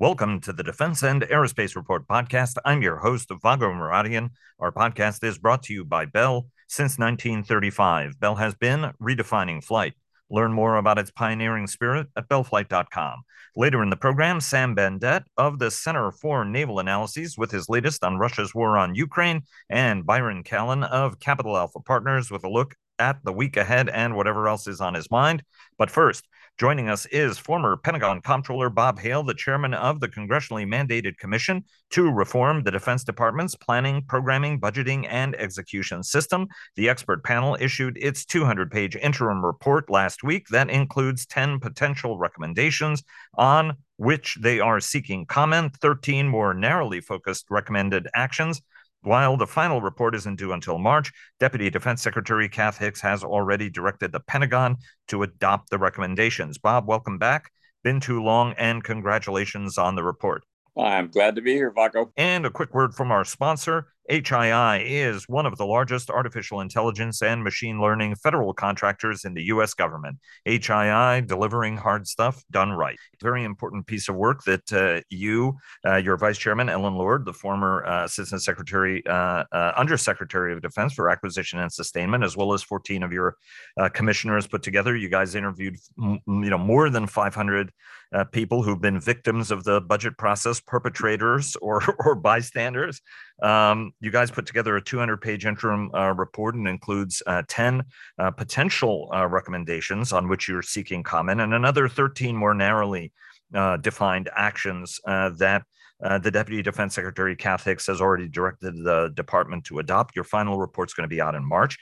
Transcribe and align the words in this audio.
Welcome 0.00 0.40
to 0.40 0.54
the 0.54 0.62
Defense 0.62 1.02
and 1.02 1.20
Aerospace 1.20 1.76
Report 1.76 2.08
podcast. 2.08 2.56
I'm 2.64 2.80
your 2.80 2.96
host, 2.96 3.28
Vago 3.42 3.70
Muradian. 3.70 4.30
Our 4.58 4.72
podcast 4.72 5.22
is 5.22 5.36
brought 5.36 5.62
to 5.64 5.74
you 5.74 5.84
by 5.84 6.06
Bell. 6.06 6.46
Since 6.68 6.98
1935, 6.98 8.18
Bell 8.18 8.36
has 8.36 8.54
been 8.54 8.92
redefining 8.98 9.62
flight. 9.62 9.92
Learn 10.30 10.54
more 10.54 10.76
about 10.76 10.98
its 10.98 11.10
pioneering 11.10 11.66
spirit 11.66 12.06
at 12.16 12.30
bellflight.com. 12.30 13.24
Later 13.54 13.82
in 13.82 13.90
the 13.90 13.96
program, 13.96 14.40
Sam 14.40 14.74
Bendett 14.74 15.24
of 15.36 15.58
the 15.58 15.70
Center 15.70 16.10
for 16.10 16.46
Naval 16.46 16.78
Analyses 16.78 17.36
with 17.36 17.50
his 17.50 17.68
latest 17.68 18.02
on 18.02 18.16
Russia's 18.16 18.54
war 18.54 18.78
on 18.78 18.94
Ukraine, 18.94 19.42
and 19.68 20.06
Byron 20.06 20.44
Callan 20.44 20.82
of 20.82 21.20
Capital 21.20 21.58
Alpha 21.58 21.80
Partners 21.80 22.30
with 22.30 22.44
a 22.44 22.48
look 22.48 22.74
at 22.98 23.22
the 23.22 23.34
week 23.34 23.58
ahead 23.58 23.90
and 23.90 24.16
whatever 24.16 24.48
else 24.48 24.66
is 24.66 24.80
on 24.80 24.94
his 24.94 25.10
mind. 25.10 25.42
But 25.76 25.90
first, 25.90 26.26
Joining 26.60 26.90
us 26.90 27.06
is 27.06 27.38
former 27.38 27.74
Pentagon 27.78 28.20
Comptroller 28.20 28.68
Bob 28.68 28.98
Hale, 28.98 29.22
the 29.22 29.32
chairman 29.32 29.72
of 29.72 29.98
the 29.98 30.08
congressionally 30.08 30.66
mandated 30.66 31.16
commission 31.16 31.64
to 31.88 32.10
reform 32.10 32.62
the 32.62 32.70
Defense 32.70 33.02
Department's 33.02 33.54
planning, 33.54 34.04
programming, 34.06 34.60
budgeting, 34.60 35.06
and 35.08 35.34
execution 35.36 36.02
system. 36.02 36.48
The 36.76 36.90
expert 36.90 37.24
panel 37.24 37.56
issued 37.58 37.96
its 37.96 38.26
200 38.26 38.70
page 38.70 38.94
interim 38.94 39.42
report 39.42 39.88
last 39.88 40.22
week 40.22 40.48
that 40.48 40.68
includes 40.68 41.24
10 41.24 41.60
potential 41.60 42.18
recommendations 42.18 43.04
on 43.38 43.78
which 43.96 44.36
they 44.42 44.60
are 44.60 44.80
seeking 44.80 45.24
comment, 45.24 45.74
13 45.80 46.28
more 46.28 46.52
narrowly 46.52 47.00
focused 47.00 47.46
recommended 47.48 48.06
actions 48.12 48.60
while 49.02 49.36
the 49.36 49.46
final 49.46 49.80
report 49.80 50.14
isn't 50.14 50.38
due 50.38 50.52
until 50.52 50.78
March, 50.78 51.12
Deputy 51.38 51.70
Defense 51.70 52.02
Secretary 52.02 52.48
Kath 52.48 52.78
Hicks 52.78 53.00
has 53.00 53.24
already 53.24 53.70
directed 53.70 54.12
the 54.12 54.20
Pentagon 54.20 54.76
to 55.08 55.22
adopt 55.22 55.70
the 55.70 55.78
recommendations. 55.78 56.58
Bob, 56.58 56.86
welcome 56.86 57.18
back. 57.18 57.50
Been 57.82 58.00
too 58.00 58.22
long, 58.22 58.54
and 58.58 58.84
congratulations 58.84 59.78
on 59.78 59.94
the 59.94 60.02
report. 60.02 60.44
I'm 60.76 61.08
glad 61.08 61.34
to 61.36 61.42
be 61.42 61.54
here, 61.54 61.70
Vago. 61.70 62.12
And 62.16 62.46
a 62.46 62.50
quick 62.50 62.74
word 62.74 62.94
from 62.94 63.10
our 63.10 63.24
sponsor. 63.24 63.88
HII 64.10 64.82
is 64.84 65.28
one 65.28 65.46
of 65.46 65.56
the 65.56 65.64
largest 65.64 66.10
artificial 66.10 66.60
intelligence 66.60 67.22
and 67.22 67.44
machine 67.44 67.80
learning 67.80 68.16
federal 68.16 68.52
contractors 68.52 69.24
in 69.24 69.34
the 69.34 69.44
U.S. 69.44 69.72
government. 69.72 70.18
HII 70.46 71.26
delivering 71.28 71.76
hard 71.76 72.08
stuff 72.08 72.42
done 72.50 72.72
right. 72.72 72.98
Very 73.20 73.44
important 73.44 73.86
piece 73.86 74.08
of 74.08 74.16
work 74.16 74.42
that 74.44 74.72
uh, 74.72 75.02
you, 75.10 75.56
uh, 75.86 75.96
your 75.96 76.16
Vice 76.16 76.38
Chairman, 76.38 76.68
Ellen 76.68 76.94
Lord, 76.94 77.24
the 77.24 77.32
former 77.32 77.86
uh, 77.86 78.04
Assistant 78.04 78.42
Secretary, 78.42 79.06
uh, 79.06 79.44
uh, 79.52 79.72
Undersecretary 79.76 80.52
of 80.52 80.60
Defense 80.60 80.92
for 80.92 81.08
Acquisition 81.08 81.60
and 81.60 81.72
Sustainment, 81.72 82.24
as 82.24 82.36
well 82.36 82.52
as 82.52 82.64
14 82.64 83.04
of 83.04 83.12
your 83.12 83.36
uh, 83.78 83.88
commissioners 83.90 84.48
put 84.48 84.64
together. 84.64 84.96
You 84.96 85.08
guys 85.08 85.36
interviewed, 85.36 85.76
you 85.96 86.20
know, 86.26 86.58
more 86.58 86.90
than 86.90 87.06
500 87.06 87.70
uh, 88.12 88.24
people 88.24 88.62
who've 88.62 88.80
been 88.80 88.98
victims 89.00 89.50
of 89.50 89.64
the 89.64 89.80
budget 89.80 90.16
process, 90.18 90.60
perpetrators 90.60 91.56
or, 91.62 91.82
or 92.04 92.14
bystanders. 92.14 93.00
Um, 93.42 93.92
you 94.00 94.10
guys 94.10 94.30
put 94.30 94.46
together 94.46 94.76
a 94.76 94.82
200 94.82 95.18
page 95.18 95.46
interim 95.46 95.90
uh, 95.94 96.12
report 96.12 96.54
and 96.54 96.68
includes 96.68 97.22
uh, 97.26 97.42
10 97.48 97.82
uh, 98.18 98.30
potential 98.32 99.10
uh, 99.14 99.26
recommendations 99.26 100.12
on 100.12 100.28
which 100.28 100.48
you're 100.48 100.62
seeking 100.62 101.02
comment 101.02 101.40
and 101.40 101.54
another 101.54 101.88
13 101.88 102.36
more 102.36 102.54
narrowly 102.54 103.12
uh, 103.54 103.76
defined 103.78 104.28
actions 104.36 105.00
that 105.06 105.62
the 106.00 106.30
Deputy 106.30 106.62
Defense 106.62 106.94
Secretary 106.94 107.36
Kath 107.36 107.64
Hicks 107.64 107.86
has 107.86 108.00
already 108.00 108.26
directed 108.26 108.74
the 108.74 109.12
department 109.14 109.64
to 109.64 109.80
adopt. 109.80 110.16
Your 110.16 110.24
final 110.24 110.58
report's 110.58 110.94
going 110.94 111.04
to 111.04 111.14
be 111.14 111.20
out 111.20 111.34
in 111.34 111.44
March. 111.44 111.76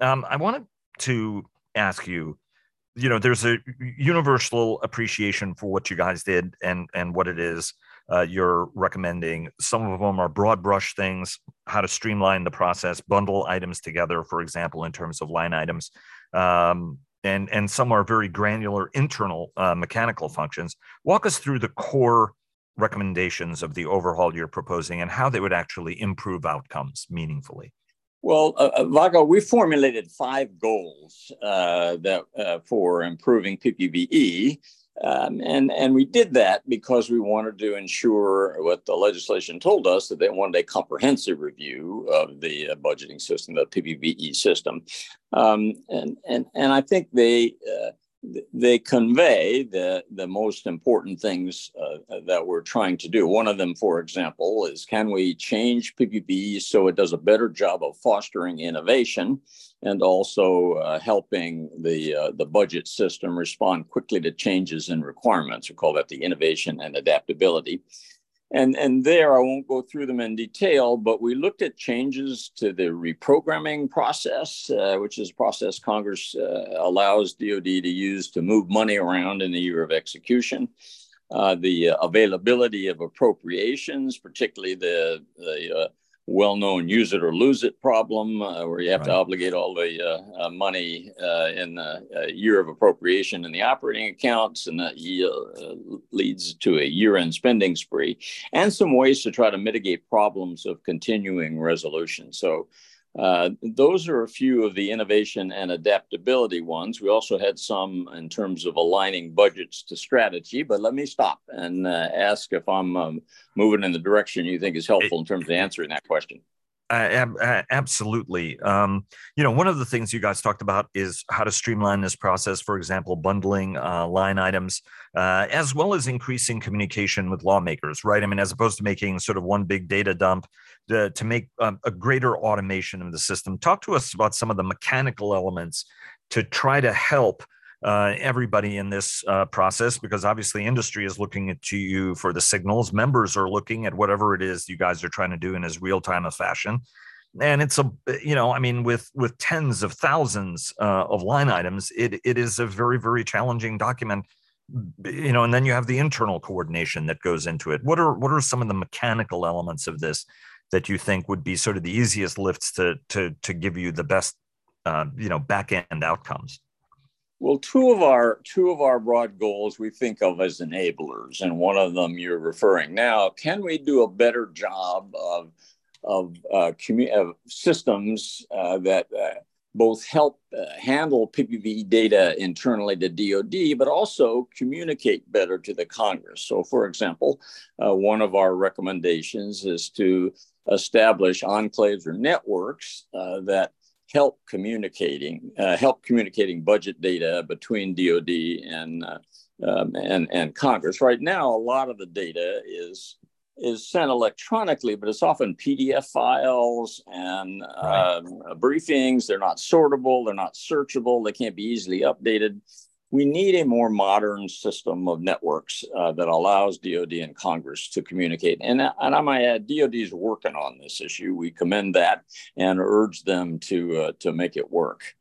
Um, 0.00 0.24
I 0.28 0.36
wanted 0.36 0.64
to 1.00 1.44
ask 1.74 2.06
you 2.06 2.38
you 2.96 3.08
know 3.08 3.18
there's 3.18 3.44
a 3.44 3.58
universal 3.98 4.80
appreciation 4.82 5.54
for 5.54 5.70
what 5.70 5.90
you 5.90 5.96
guys 5.96 6.22
did 6.22 6.54
and 6.62 6.88
and 6.94 7.14
what 7.14 7.28
it 7.28 7.38
is 7.38 7.74
uh, 8.12 8.20
you're 8.20 8.68
recommending. 8.74 9.48
Some 9.60 9.90
of 9.90 9.98
them 9.98 10.20
are 10.20 10.28
broad 10.28 10.62
brush 10.62 10.94
things 10.94 11.38
how 11.66 11.80
to 11.80 11.88
streamline 11.88 12.44
the 12.44 12.50
process 12.50 13.00
bundle 13.00 13.46
items 13.48 13.80
together 13.80 14.22
for 14.24 14.40
example 14.40 14.84
in 14.84 14.92
terms 14.92 15.20
of 15.20 15.30
line 15.30 15.52
items. 15.54 15.90
Um, 16.32 16.98
and 17.24 17.48
and 17.50 17.70
some 17.70 17.90
are 17.90 18.04
very 18.04 18.28
granular 18.28 18.90
internal 18.94 19.50
uh, 19.56 19.74
mechanical 19.74 20.28
functions. 20.28 20.76
Walk 21.04 21.26
us 21.26 21.38
through 21.38 21.60
the 21.60 21.68
core 21.68 22.32
recommendations 22.76 23.62
of 23.62 23.74
the 23.74 23.86
overhaul 23.86 24.34
you're 24.34 24.48
proposing 24.48 25.00
and 25.00 25.10
how 25.10 25.30
they 25.30 25.40
would 25.40 25.52
actually 25.52 26.00
improve 26.00 26.44
outcomes 26.44 27.06
meaningfully 27.08 27.72
well, 28.24 28.54
uh, 28.56 28.70
uh, 28.74 28.84
Vago, 28.84 29.22
we 29.22 29.38
formulated 29.38 30.10
five 30.10 30.58
goals 30.58 31.30
uh, 31.42 31.98
that 32.00 32.24
uh, 32.38 32.58
for 32.64 33.02
improving 33.02 33.58
PPBE, 33.58 34.58
um, 35.02 35.42
and 35.44 35.70
and 35.70 35.94
we 35.94 36.06
did 36.06 36.32
that 36.32 36.66
because 36.66 37.10
we 37.10 37.20
wanted 37.20 37.58
to 37.58 37.76
ensure 37.76 38.56
what 38.62 38.86
the 38.86 38.94
legislation 38.94 39.60
told 39.60 39.86
us 39.86 40.08
that 40.08 40.18
they 40.18 40.30
wanted 40.30 40.58
a 40.58 40.62
comprehensive 40.62 41.40
review 41.40 42.08
of 42.10 42.40
the 42.40 42.70
uh, 42.70 42.74
budgeting 42.76 43.20
system, 43.20 43.56
the 43.56 43.66
PPBE 43.66 44.34
system, 44.34 44.80
um, 45.34 45.74
and 45.90 46.16
and 46.26 46.46
and 46.54 46.72
I 46.72 46.80
think 46.80 47.08
they 47.12 47.56
uh, 47.70 47.90
they 48.52 48.78
convey 48.78 49.64
the, 49.64 50.04
the 50.10 50.26
most 50.26 50.66
important 50.66 51.20
things 51.20 51.70
uh, 51.80 52.20
that 52.26 52.46
we're 52.46 52.62
trying 52.62 52.96
to 52.98 53.08
do. 53.08 53.26
One 53.26 53.48
of 53.48 53.58
them, 53.58 53.74
for 53.74 54.00
example, 54.00 54.66
is 54.66 54.84
can 54.84 55.10
we 55.10 55.34
change 55.34 55.96
PPP 55.96 56.60
so 56.62 56.88
it 56.88 56.96
does 56.96 57.12
a 57.12 57.18
better 57.18 57.48
job 57.48 57.82
of 57.82 57.96
fostering 57.98 58.60
innovation 58.60 59.40
and 59.82 60.02
also 60.02 60.74
uh, 60.74 60.98
helping 60.98 61.68
the, 61.80 62.14
uh, 62.14 62.30
the 62.36 62.46
budget 62.46 62.88
system 62.88 63.38
respond 63.38 63.88
quickly 63.90 64.20
to 64.20 64.30
changes 64.30 64.88
in 64.88 65.02
requirements? 65.02 65.68
We 65.68 65.76
call 65.76 65.92
that 65.94 66.08
the 66.08 66.22
innovation 66.22 66.80
and 66.80 66.96
adaptability. 66.96 67.82
And, 68.54 68.76
and 68.76 69.02
there, 69.02 69.36
I 69.36 69.40
won't 69.40 69.66
go 69.66 69.82
through 69.82 70.06
them 70.06 70.20
in 70.20 70.36
detail, 70.36 70.96
but 70.96 71.20
we 71.20 71.34
looked 71.34 71.60
at 71.60 71.76
changes 71.76 72.52
to 72.54 72.72
the 72.72 72.84
reprogramming 72.84 73.90
process, 73.90 74.70
uh, 74.70 74.96
which 74.98 75.18
is 75.18 75.32
a 75.32 75.34
process 75.34 75.80
Congress 75.80 76.36
uh, 76.36 76.76
allows 76.78 77.34
DoD 77.34 77.64
to 77.64 77.88
use 77.88 78.30
to 78.30 78.42
move 78.42 78.70
money 78.70 78.96
around 78.96 79.42
in 79.42 79.50
the 79.50 79.58
year 79.58 79.82
of 79.82 79.90
execution. 79.90 80.68
Uh, 81.32 81.56
the 81.56 81.90
availability 82.00 82.86
of 82.86 83.00
appropriations, 83.00 84.18
particularly 84.18 84.76
the, 84.76 85.24
the 85.36 85.76
uh, 85.76 85.88
well-known 86.26 86.88
use 86.88 87.12
it 87.12 87.22
or 87.22 87.34
lose 87.34 87.64
it 87.64 87.80
problem 87.82 88.40
uh, 88.40 88.66
where 88.66 88.80
you 88.80 88.90
have 88.90 89.00
right. 89.00 89.08
to 89.08 89.14
obligate 89.14 89.52
all 89.52 89.74
the 89.74 90.00
uh, 90.02 90.44
uh, 90.44 90.50
money 90.50 91.12
uh, 91.22 91.48
in 91.54 91.74
the 91.74 92.06
uh, 92.16 92.26
year 92.28 92.58
of 92.60 92.68
appropriation 92.68 93.44
in 93.44 93.52
the 93.52 93.60
operating 93.60 94.08
accounts 94.08 94.66
and 94.66 94.80
that 94.80 94.94
uh, 94.94 95.98
leads 96.12 96.54
to 96.54 96.78
a 96.78 96.84
year-end 96.84 97.34
spending 97.34 97.76
spree 97.76 98.16
and 98.54 98.72
some 98.72 98.96
ways 98.96 99.22
to 99.22 99.30
try 99.30 99.50
to 99.50 99.58
mitigate 99.58 100.08
problems 100.08 100.64
of 100.64 100.82
continuing 100.82 101.60
resolution 101.60 102.32
so 102.32 102.66
uh, 103.18 103.50
those 103.62 104.08
are 104.08 104.22
a 104.22 104.28
few 104.28 104.64
of 104.64 104.74
the 104.74 104.90
innovation 104.90 105.52
and 105.52 105.70
adaptability 105.70 106.60
ones. 106.60 107.00
We 107.00 107.08
also 107.08 107.38
had 107.38 107.58
some 107.58 108.08
in 108.14 108.28
terms 108.28 108.66
of 108.66 108.76
aligning 108.76 109.32
budgets 109.34 109.84
to 109.84 109.96
strategy, 109.96 110.62
but 110.62 110.80
let 110.80 110.94
me 110.94 111.06
stop 111.06 111.40
and 111.48 111.86
uh, 111.86 112.08
ask 112.14 112.52
if 112.52 112.68
I'm 112.68 112.96
um, 112.96 113.20
moving 113.56 113.84
in 113.84 113.92
the 113.92 113.98
direction 113.98 114.46
you 114.46 114.58
think 114.58 114.76
is 114.76 114.86
helpful 114.86 115.20
in 115.20 115.24
terms 115.24 115.44
of 115.44 115.52
answering 115.52 115.90
that 115.90 116.06
question. 116.06 116.40
Uh, 116.90 117.62
absolutely. 117.70 118.60
Um, 118.60 119.06
you 119.36 119.42
know, 119.42 119.50
one 119.50 119.66
of 119.66 119.78
the 119.78 119.84
things 119.84 120.12
you 120.12 120.20
guys 120.20 120.42
talked 120.42 120.60
about 120.60 120.88
is 120.94 121.24
how 121.30 121.42
to 121.42 121.50
streamline 121.50 122.02
this 122.02 122.14
process. 122.14 122.60
For 122.60 122.76
example, 122.76 123.16
bundling 123.16 123.76
uh, 123.76 124.06
line 124.06 124.38
items, 124.38 124.82
uh, 125.16 125.46
as 125.50 125.74
well 125.74 125.94
as 125.94 126.06
increasing 126.06 126.60
communication 126.60 127.30
with 127.30 127.42
lawmakers. 127.42 128.04
Right. 128.04 128.22
I 128.22 128.26
mean, 128.26 128.38
as 128.38 128.52
opposed 128.52 128.78
to 128.78 128.84
making 128.84 129.18
sort 129.20 129.38
of 129.38 129.44
one 129.44 129.64
big 129.64 129.88
data 129.88 130.14
dump, 130.14 130.46
to, 130.88 131.10
to 131.10 131.24
make 131.24 131.48
um, 131.60 131.78
a 131.84 131.90
greater 131.90 132.36
automation 132.36 133.02
of 133.02 133.12
the 133.12 133.18
system. 133.18 133.58
Talk 133.58 133.82
to 133.82 133.94
us 133.94 134.14
about 134.14 134.34
some 134.34 134.50
of 134.50 134.56
the 134.56 134.62
mechanical 134.62 135.34
elements 135.34 135.84
to 136.30 136.42
try 136.42 136.80
to 136.80 136.92
help 136.92 137.42
uh, 137.82 138.14
everybody 138.18 138.78
in 138.78 138.88
this 138.88 139.22
uh, 139.28 139.44
process 139.46 139.98
because 139.98 140.24
obviously 140.24 140.64
industry 140.64 141.04
is 141.04 141.18
looking 141.18 141.56
to 141.62 141.76
you 141.76 142.14
for 142.14 142.32
the 142.32 142.40
signals. 142.40 142.92
Members 142.92 143.36
are 143.36 143.48
looking 143.48 143.84
at 143.84 143.94
whatever 143.94 144.34
it 144.34 144.42
is 144.42 144.68
you 144.68 144.76
guys 144.76 145.04
are 145.04 145.10
trying 145.10 145.30
to 145.30 145.36
do 145.36 145.54
in 145.54 145.64
as 145.64 145.82
real 145.82 146.00
time 146.00 146.24
a 146.24 146.30
fashion. 146.30 146.80
And 147.40 147.60
it's 147.60 147.80
a 147.80 147.90
you 148.22 148.36
know 148.36 148.52
i 148.52 148.60
mean 148.60 148.84
with 148.84 149.10
with 149.12 149.36
tens 149.38 149.82
of 149.82 149.92
thousands 149.94 150.72
uh, 150.80 151.04
of 151.08 151.24
line 151.24 151.48
items 151.48 151.90
it 151.96 152.20
it 152.24 152.38
is 152.38 152.60
a 152.60 152.66
very 152.66 152.96
very 152.96 153.24
challenging 153.24 153.76
document 153.76 154.24
you 155.04 155.32
know 155.32 155.44
and 155.44 155.52
then 155.52 155.66
you 155.66 155.72
have 155.72 155.86
the 155.86 155.98
internal 155.98 156.40
coordination 156.40 157.06
that 157.06 157.20
goes 157.20 157.46
into 157.46 157.70
it. 157.70 157.82
What 157.84 157.98
are 157.98 158.14
what 158.14 158.32
are 158.32 158.40
some 158.40 158.62
of 158.62 158.68
the 158.68 158.74
mechanical 158.74 159.46
elements 159.46 159.86
of 159.86 160.00
this 160.00 160.24
that 160.74 160.88
you 160.88 160.98
think 160.98 161.28
would 161.28 161.44
be 161.44 161.54
sort 161.54 161.76
of 161.76 161.84
the 161.84 161.90
easiest 162.02 162.36
lifts 162.36 162.72
to 162.72 162.96
to 163.08 163.34
to 163.42 163.54
give 163.54 163.76
you 163.76 163.92
the 163.92 164.04
best 164.04 164.36
uh, 164.86 165.04
you 165.16 165.28
know 165.28 165.38
back 165.38 165.72
end 165.72 166.02
outcomes 166.02 166.60
well, 167.40 167.58
two 167.58 167.90
of 167.92 168.02
our 168.02 168.40
two 168.44 168.70
of 168.70 168.80
our 168.80 168.98
broad 168.98 169.38
goals 169.38 169.78
we 169.78 169.90
think 169.90 170.22
of 170.22 170.40
as 170.40 170.60
enablers, 170.60 171.42
and 171.42 171.58
one 171.58 171.76
of 171.76 171.92
them 171.92 172.16
you're 172.16 172.38
referring 172.38 172.94
now. 172.94 173.28
Can 173.28 173.62
we 173.62 173.76
do 173.76 174.02
a 174.02 174.08
better 174.08 174.46
job 174.46 175.14
of 175.14 175.52
of, 176.04 176.36
uh, 176.52 176.72
commu- 176.78 177.12
of 177.12 177.34
systems 177.46 178.44
uh, 178.50 178.78
that 178.78 179.06
uh, 179.12 179.40
both 179.74 180.06
help 180.06 180.40
uh, 180.56 180.64
handle 180.78 181.28
PPV 181.28 181.88
data 181.88 182.34
internally 182.42 182.96
to 182.96 183.08
DoD, 183.08 183.78
but 183.78 183.88
also 183.88 184.48
communicate 184.56 185.30
better 185.32 185.58
to 185.58 185.74
the 185.74 185.84
Congress. 185.84 186.42
So, 186.42 186.62
for 186.62 186.86
example, 186.86 187.40
uh, 187.84 187.94
one 187.94 188.22
of 188.22 188.34
our 188.34 188.54
recommendations 188.54 189.64
is 189.64 189.88
to 189.90 190.32
establish 190.70 191.42
enclaves 191.42 192.06
or 192.06 192.12
networks 192.12 193.06
uh, 193.14 193.40
that 193.40 193.72
help 194.12 194.38
communicating 194.48 195.50
uh, 195.58 195.76
help 195.76 196.02
communicating 196.02 196.62
budget 196.62 197.00
data 197.00 197.44
between 197.48 197.94
DoD 197.94 198.30
and 198.30 199.04
uh, 199.04 199.18
um, 199.66 199.92
and 199.94 200.28
and 200.32 200.54
Congress. 200.54 201.00
Right 201.00 201.20
now, 201.20 201.50
a 201.50 201.56
lot 201.56 201.90
of 201.90 201.98
the 201.98 202.06
data 202.06 202.60
is 202.66 203.16
is 203.56 203.88
sent 203.88 204.10
electronically, 204.10 204.96
but 204.96 205.08
it's 205.08 205.22
often 205.22 205.54
PDF 205.54 206.06
files 206.06 207.02
and 207.06 207.62
right. 207.82 208.16
um, 208.16 208.42
briefings. 208.58 209.26
They're 209.26 209.38
not 209.38 209.58
sortable, 209.58 210.24
they're 210.24 210.34
not 210.34 210.54
searchable, 210.54 211.24
they 211.24 211.32
can't 211.32 211.56
be 211.56 211.62
easily 211.64 212.00
updated. 212.00 212.60
We 213.14 213.24
need 213.24 213.54
a 213.54 213.64
more 213.64 213.90
modern 213.90 214.48
system 214.48 215.06
of 215.06 215.20
networks 215.20 215.84
uh, 215.96 216.10
that 216.18 216.26
allows 216.26 216.78
DoD 216.78 217.12
and 217.12 217.32
Congress 217.32 217.88
to 217.90 218.02
communicate. 218.02 218.58
And, 218.60 218.80
and 218.82 219.14
I 219.14 219.20
might 219.20 219.44
add, 219.44 219.68
DoD 219.68 219.94
is 219.94 220.12
working 220.12 220.56
on 220.56 220.78
this 220.78 221.00
issue. 221.00 221.32
We 221.32 221.52
commend 221.52 221.94
that 221.94 222.24
and 222.56 222.80
urge 222.80 223.22
them 223.22 223.60
to, 223.70 223.78
uh, 223.98 224.12
to 224.18 224.32
make 224.32 224.56
it 224.56 224.68
work. 224.68 225.14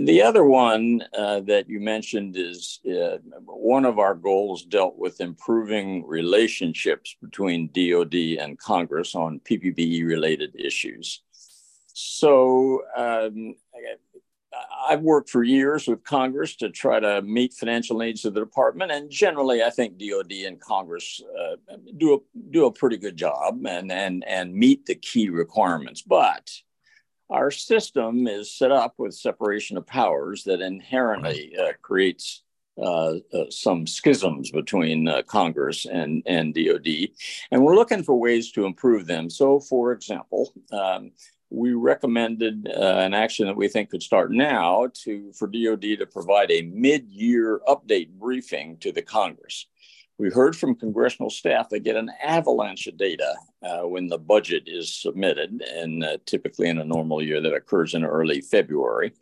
The 0.00 0.22
other 0.22 0.44
one 0.44 1.02
uh, 1.18 1.40
that 1.40 1.68
you 1.68 1.80
mentioned 1.80 2.36
is 2.36 2.78
uh, 2.86 3.18
one 3.46 3.84
of 3.84 3.98
our 3.98 4.14
goals 4.14 4.64
dealt 4.64 4.96
with 4.96 5.20
improving 5.20 6.06
relationships 6.06 7.16
between 7.20 7.70
DoD 7.72 8.14
and 8.38 8.56
Congress 8.60 9.16
on 9.16 9.40
PPBE 9.40 10.06
related 10.06 10.54
issues. 10.54 11.20
So 11.94 12.82
um, 12.96 13.56
I've 14.88 15.00
worked 15.00 15.30
for 15.30 15.42
years 15.42 15.86
with 15.86 16.04
Congress 16.04 16.56
to 16.56 16.68
try 16.70 17.00
to 17.00 17.22
meet 17.22 17.54
financial 17.54 17.98
needs 17.98 18.24
of 18.24 18.34
the 18.34 18.40
department, 18.40 18.92
and 18.92 19.10
generally, 19.10 19.62
I 19.62 19.70
think 19.70 19.98
DoD 19.98 20.32
and 20.46 20.60
Congress 20.60 21.22
uh, 21.38 21.76
do 21.96 22.14
a 22.14 22.38
do 22.50 22.66
a 22.66 22.72
pretty 22.72 22.96
good 22.98 23.16
job 23.16 23.64
and 23.66 23.90
and 23.90 24.24
and 24.26 24.54
meet 24.54 24.86
the 24.86 24.94
key 24.94 25.28
requirements. 25.28 26.02
But 26.02 26.50
our 27.30 27.50
system 27.50 28.26
is 28.26 28.54
set 28.54 28.70
up 28.72 28.94
with 28.98 29.14
separation 29.14 29.76
of 29.76 29.86
powers 29.86 30.44
that 30.44 30.60
inherently 30.60 31.56
uh, 31.58 31.72
creates 31.80 32.42
uh, 32.78 33.16
uh, 33.34 33.44
some 33.50 33.86
schisms 33.86 34.50
between 34.50 35.06
uh, 35.06 35.22
Congress 35.22 35.86
and, 35.86 36.22
and 36.26 36.54
DOD, 36.54 37.08
and 37.50 37.62
we're 37.62 37.74
looking 37.74 38.02
for 38.02 38.18
ways 38.18 38.50
to 38.52 38.64
improve 38.64 39.06
them. 39.06 39.28
So, 39.28 39.60
for 39.60 39.92
example, 39.92 40.52
um, 40.72 41.12
we 41.52 41.74
recommended 41.74 42.66
uh, 42.68 42.80
an 42.80 43.12
action 43.12 43.46
that 43.46 43.56
we 43.56 43.68
think 43.68 43.90
could 43.90 44.02
start 44.02 44.32
now 44.32 44.88
to 44.94 45.32
for 45.32 45.46
DOD 45.46 45.82
to 45.98 46.06
provide 46.06 46.50
a 46.50 46.62
mid-year 46.62 47.60
update 47.68 48.08
briefing 48.12 48.78
to 48.78 48.90
the 48.90 49.02
Congress. 49.02 49.66
We 50.18 50.30
heard 50.30 50.56
from 50.56 50.74
congressional 50.74 51.30
staff 51.30 51.68
they 51.68 51.80
get 51.80 51.96
an 51.96 52.10
avalanche 52.22 52.86
of 52.86 52.96
data 52.96 53.34
uh, 53.62 53.80
when 53.80 54.08
the 54.08 54.18
budget 54.18 54.64
is 54.66 54.94
submitted, 54.94 55.62
and 55.62 56.02
uh, 56.02 56.18
typically 56.26 56.68
in 56.68 56.78
a 56.78 56.84
normal 56.84 57.22
year 57.22 57.40
that 57.40 57.54
occurs 57.54 57.94
in 57.94 58.04
early 58.04 58.40
February. 58.40 59.12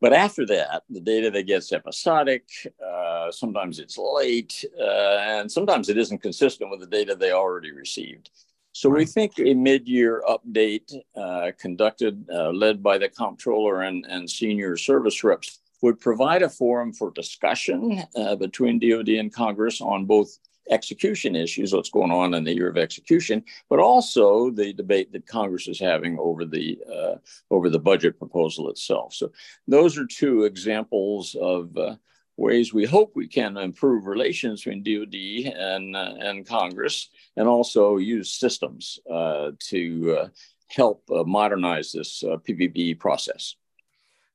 But 0.00 0.12
after 0.12 0.44
that, 0.46 0.82
the 0.90 1.00
data 1.00 1.30
that 1.30 1.46
gets 1.46 1.72
episodic, 1.72 2.46
uh, 2.84 3.32
sometimes 3.32 3.78
it's 3.78 3.96
late, 3.96 4.64
uh, 4.78 5.18
and 5.20 5.50
sometimes 5.50 5.88
it 5.88 5.98
isn't 5.98 6.22
consistent 6.22 6.70
with 6.70 6.80
the 6.80 6.86
data 6.86 7.16
they 7.16 7.32
already 7.32 7.72
received. 7.72 8.30
So 8.74 8.90
we 8.90 9.04
think 9.04 9.38
a 9.38 9.54
mid-year 9.54 10.24
update 10.28 10.92
uh, 11.16 11.52
conducted, 11.60 12.28
uh, 12.28 12.50
led 12.50 12.82
by 12.82 12.98
the 12.98 13.08
comptroller 13.08 13.82
and, 13.82 14.04
and 14.06 14.28
senior 14.28 14.76
service 14.76 15.22
reps 15.22 15.60
would 15.80 16.00
provide 16.00 16.42
a 16.42 16.48
forum 16.48 16.92
for 16.92 17.12
discussion 17.12 18.02
uh, 18.16 18.34
between 18.34 18.80
DoD 18.80 19.10
and 19.10 19.32
Congress 19.32 19.80
on 19.80 20.06
both 20.06 20.38
execution 20.70 21.36
issues, 21.36 21.72
what's 21.72 21.90
going 21.90 22.10
on 22.10 22.34
in 22.34 22.42
the 22.42 22.52
year 22.52 22.68
of 22.68 22.76
execution, 22.76 23.44
but 23.70 23.78
also 23.78 24.50
the 24.50 24.72
debate 24.72 25.12
that 25.12 25.24
Congress 25.28 25.68
is 25.68 25.78
having 25.78 26.18
over 26.18 26.44
the 26.44 26.76
uh, 26.92 27.14
over 27.52 27.70
the 27.70 27.78
budget 27.78 28.18
proposal 28.18 28.70
itself. 28.70 29.14
So 29.14 29.30
those 29.68 29.96
are 29.96 30.06
two 30.06 30.44
examples 30.44 31.36
of 31.40 31.76
uh, 31.76 31.94
ways 32.36 32.74
we 32.74 32.84
hope 32.84 33.12
we 33.14 33.28
can 33.28 33.56
improve 33.56 34.06
relations 34.06 34.64
between 34.64 34.82
DoD 34.82 35.52
and 35.56 35.96
uh, 35.96 36.14
and 36.20 36.46
Congress, 36.46 37.10
and 37.36 37.48
also 37.48 37.96
use 37.96 38.34
systems 38.34 38.98
uh, 39.10 39.52
to 39.58 40.18
uh, 40.18 40.28
help 40.68 41.02
uh, 41.10 41.24
modernize 41.24 41.92
this 41.92 42.22
PPB 42.22 42.98
process. 42.98 43.56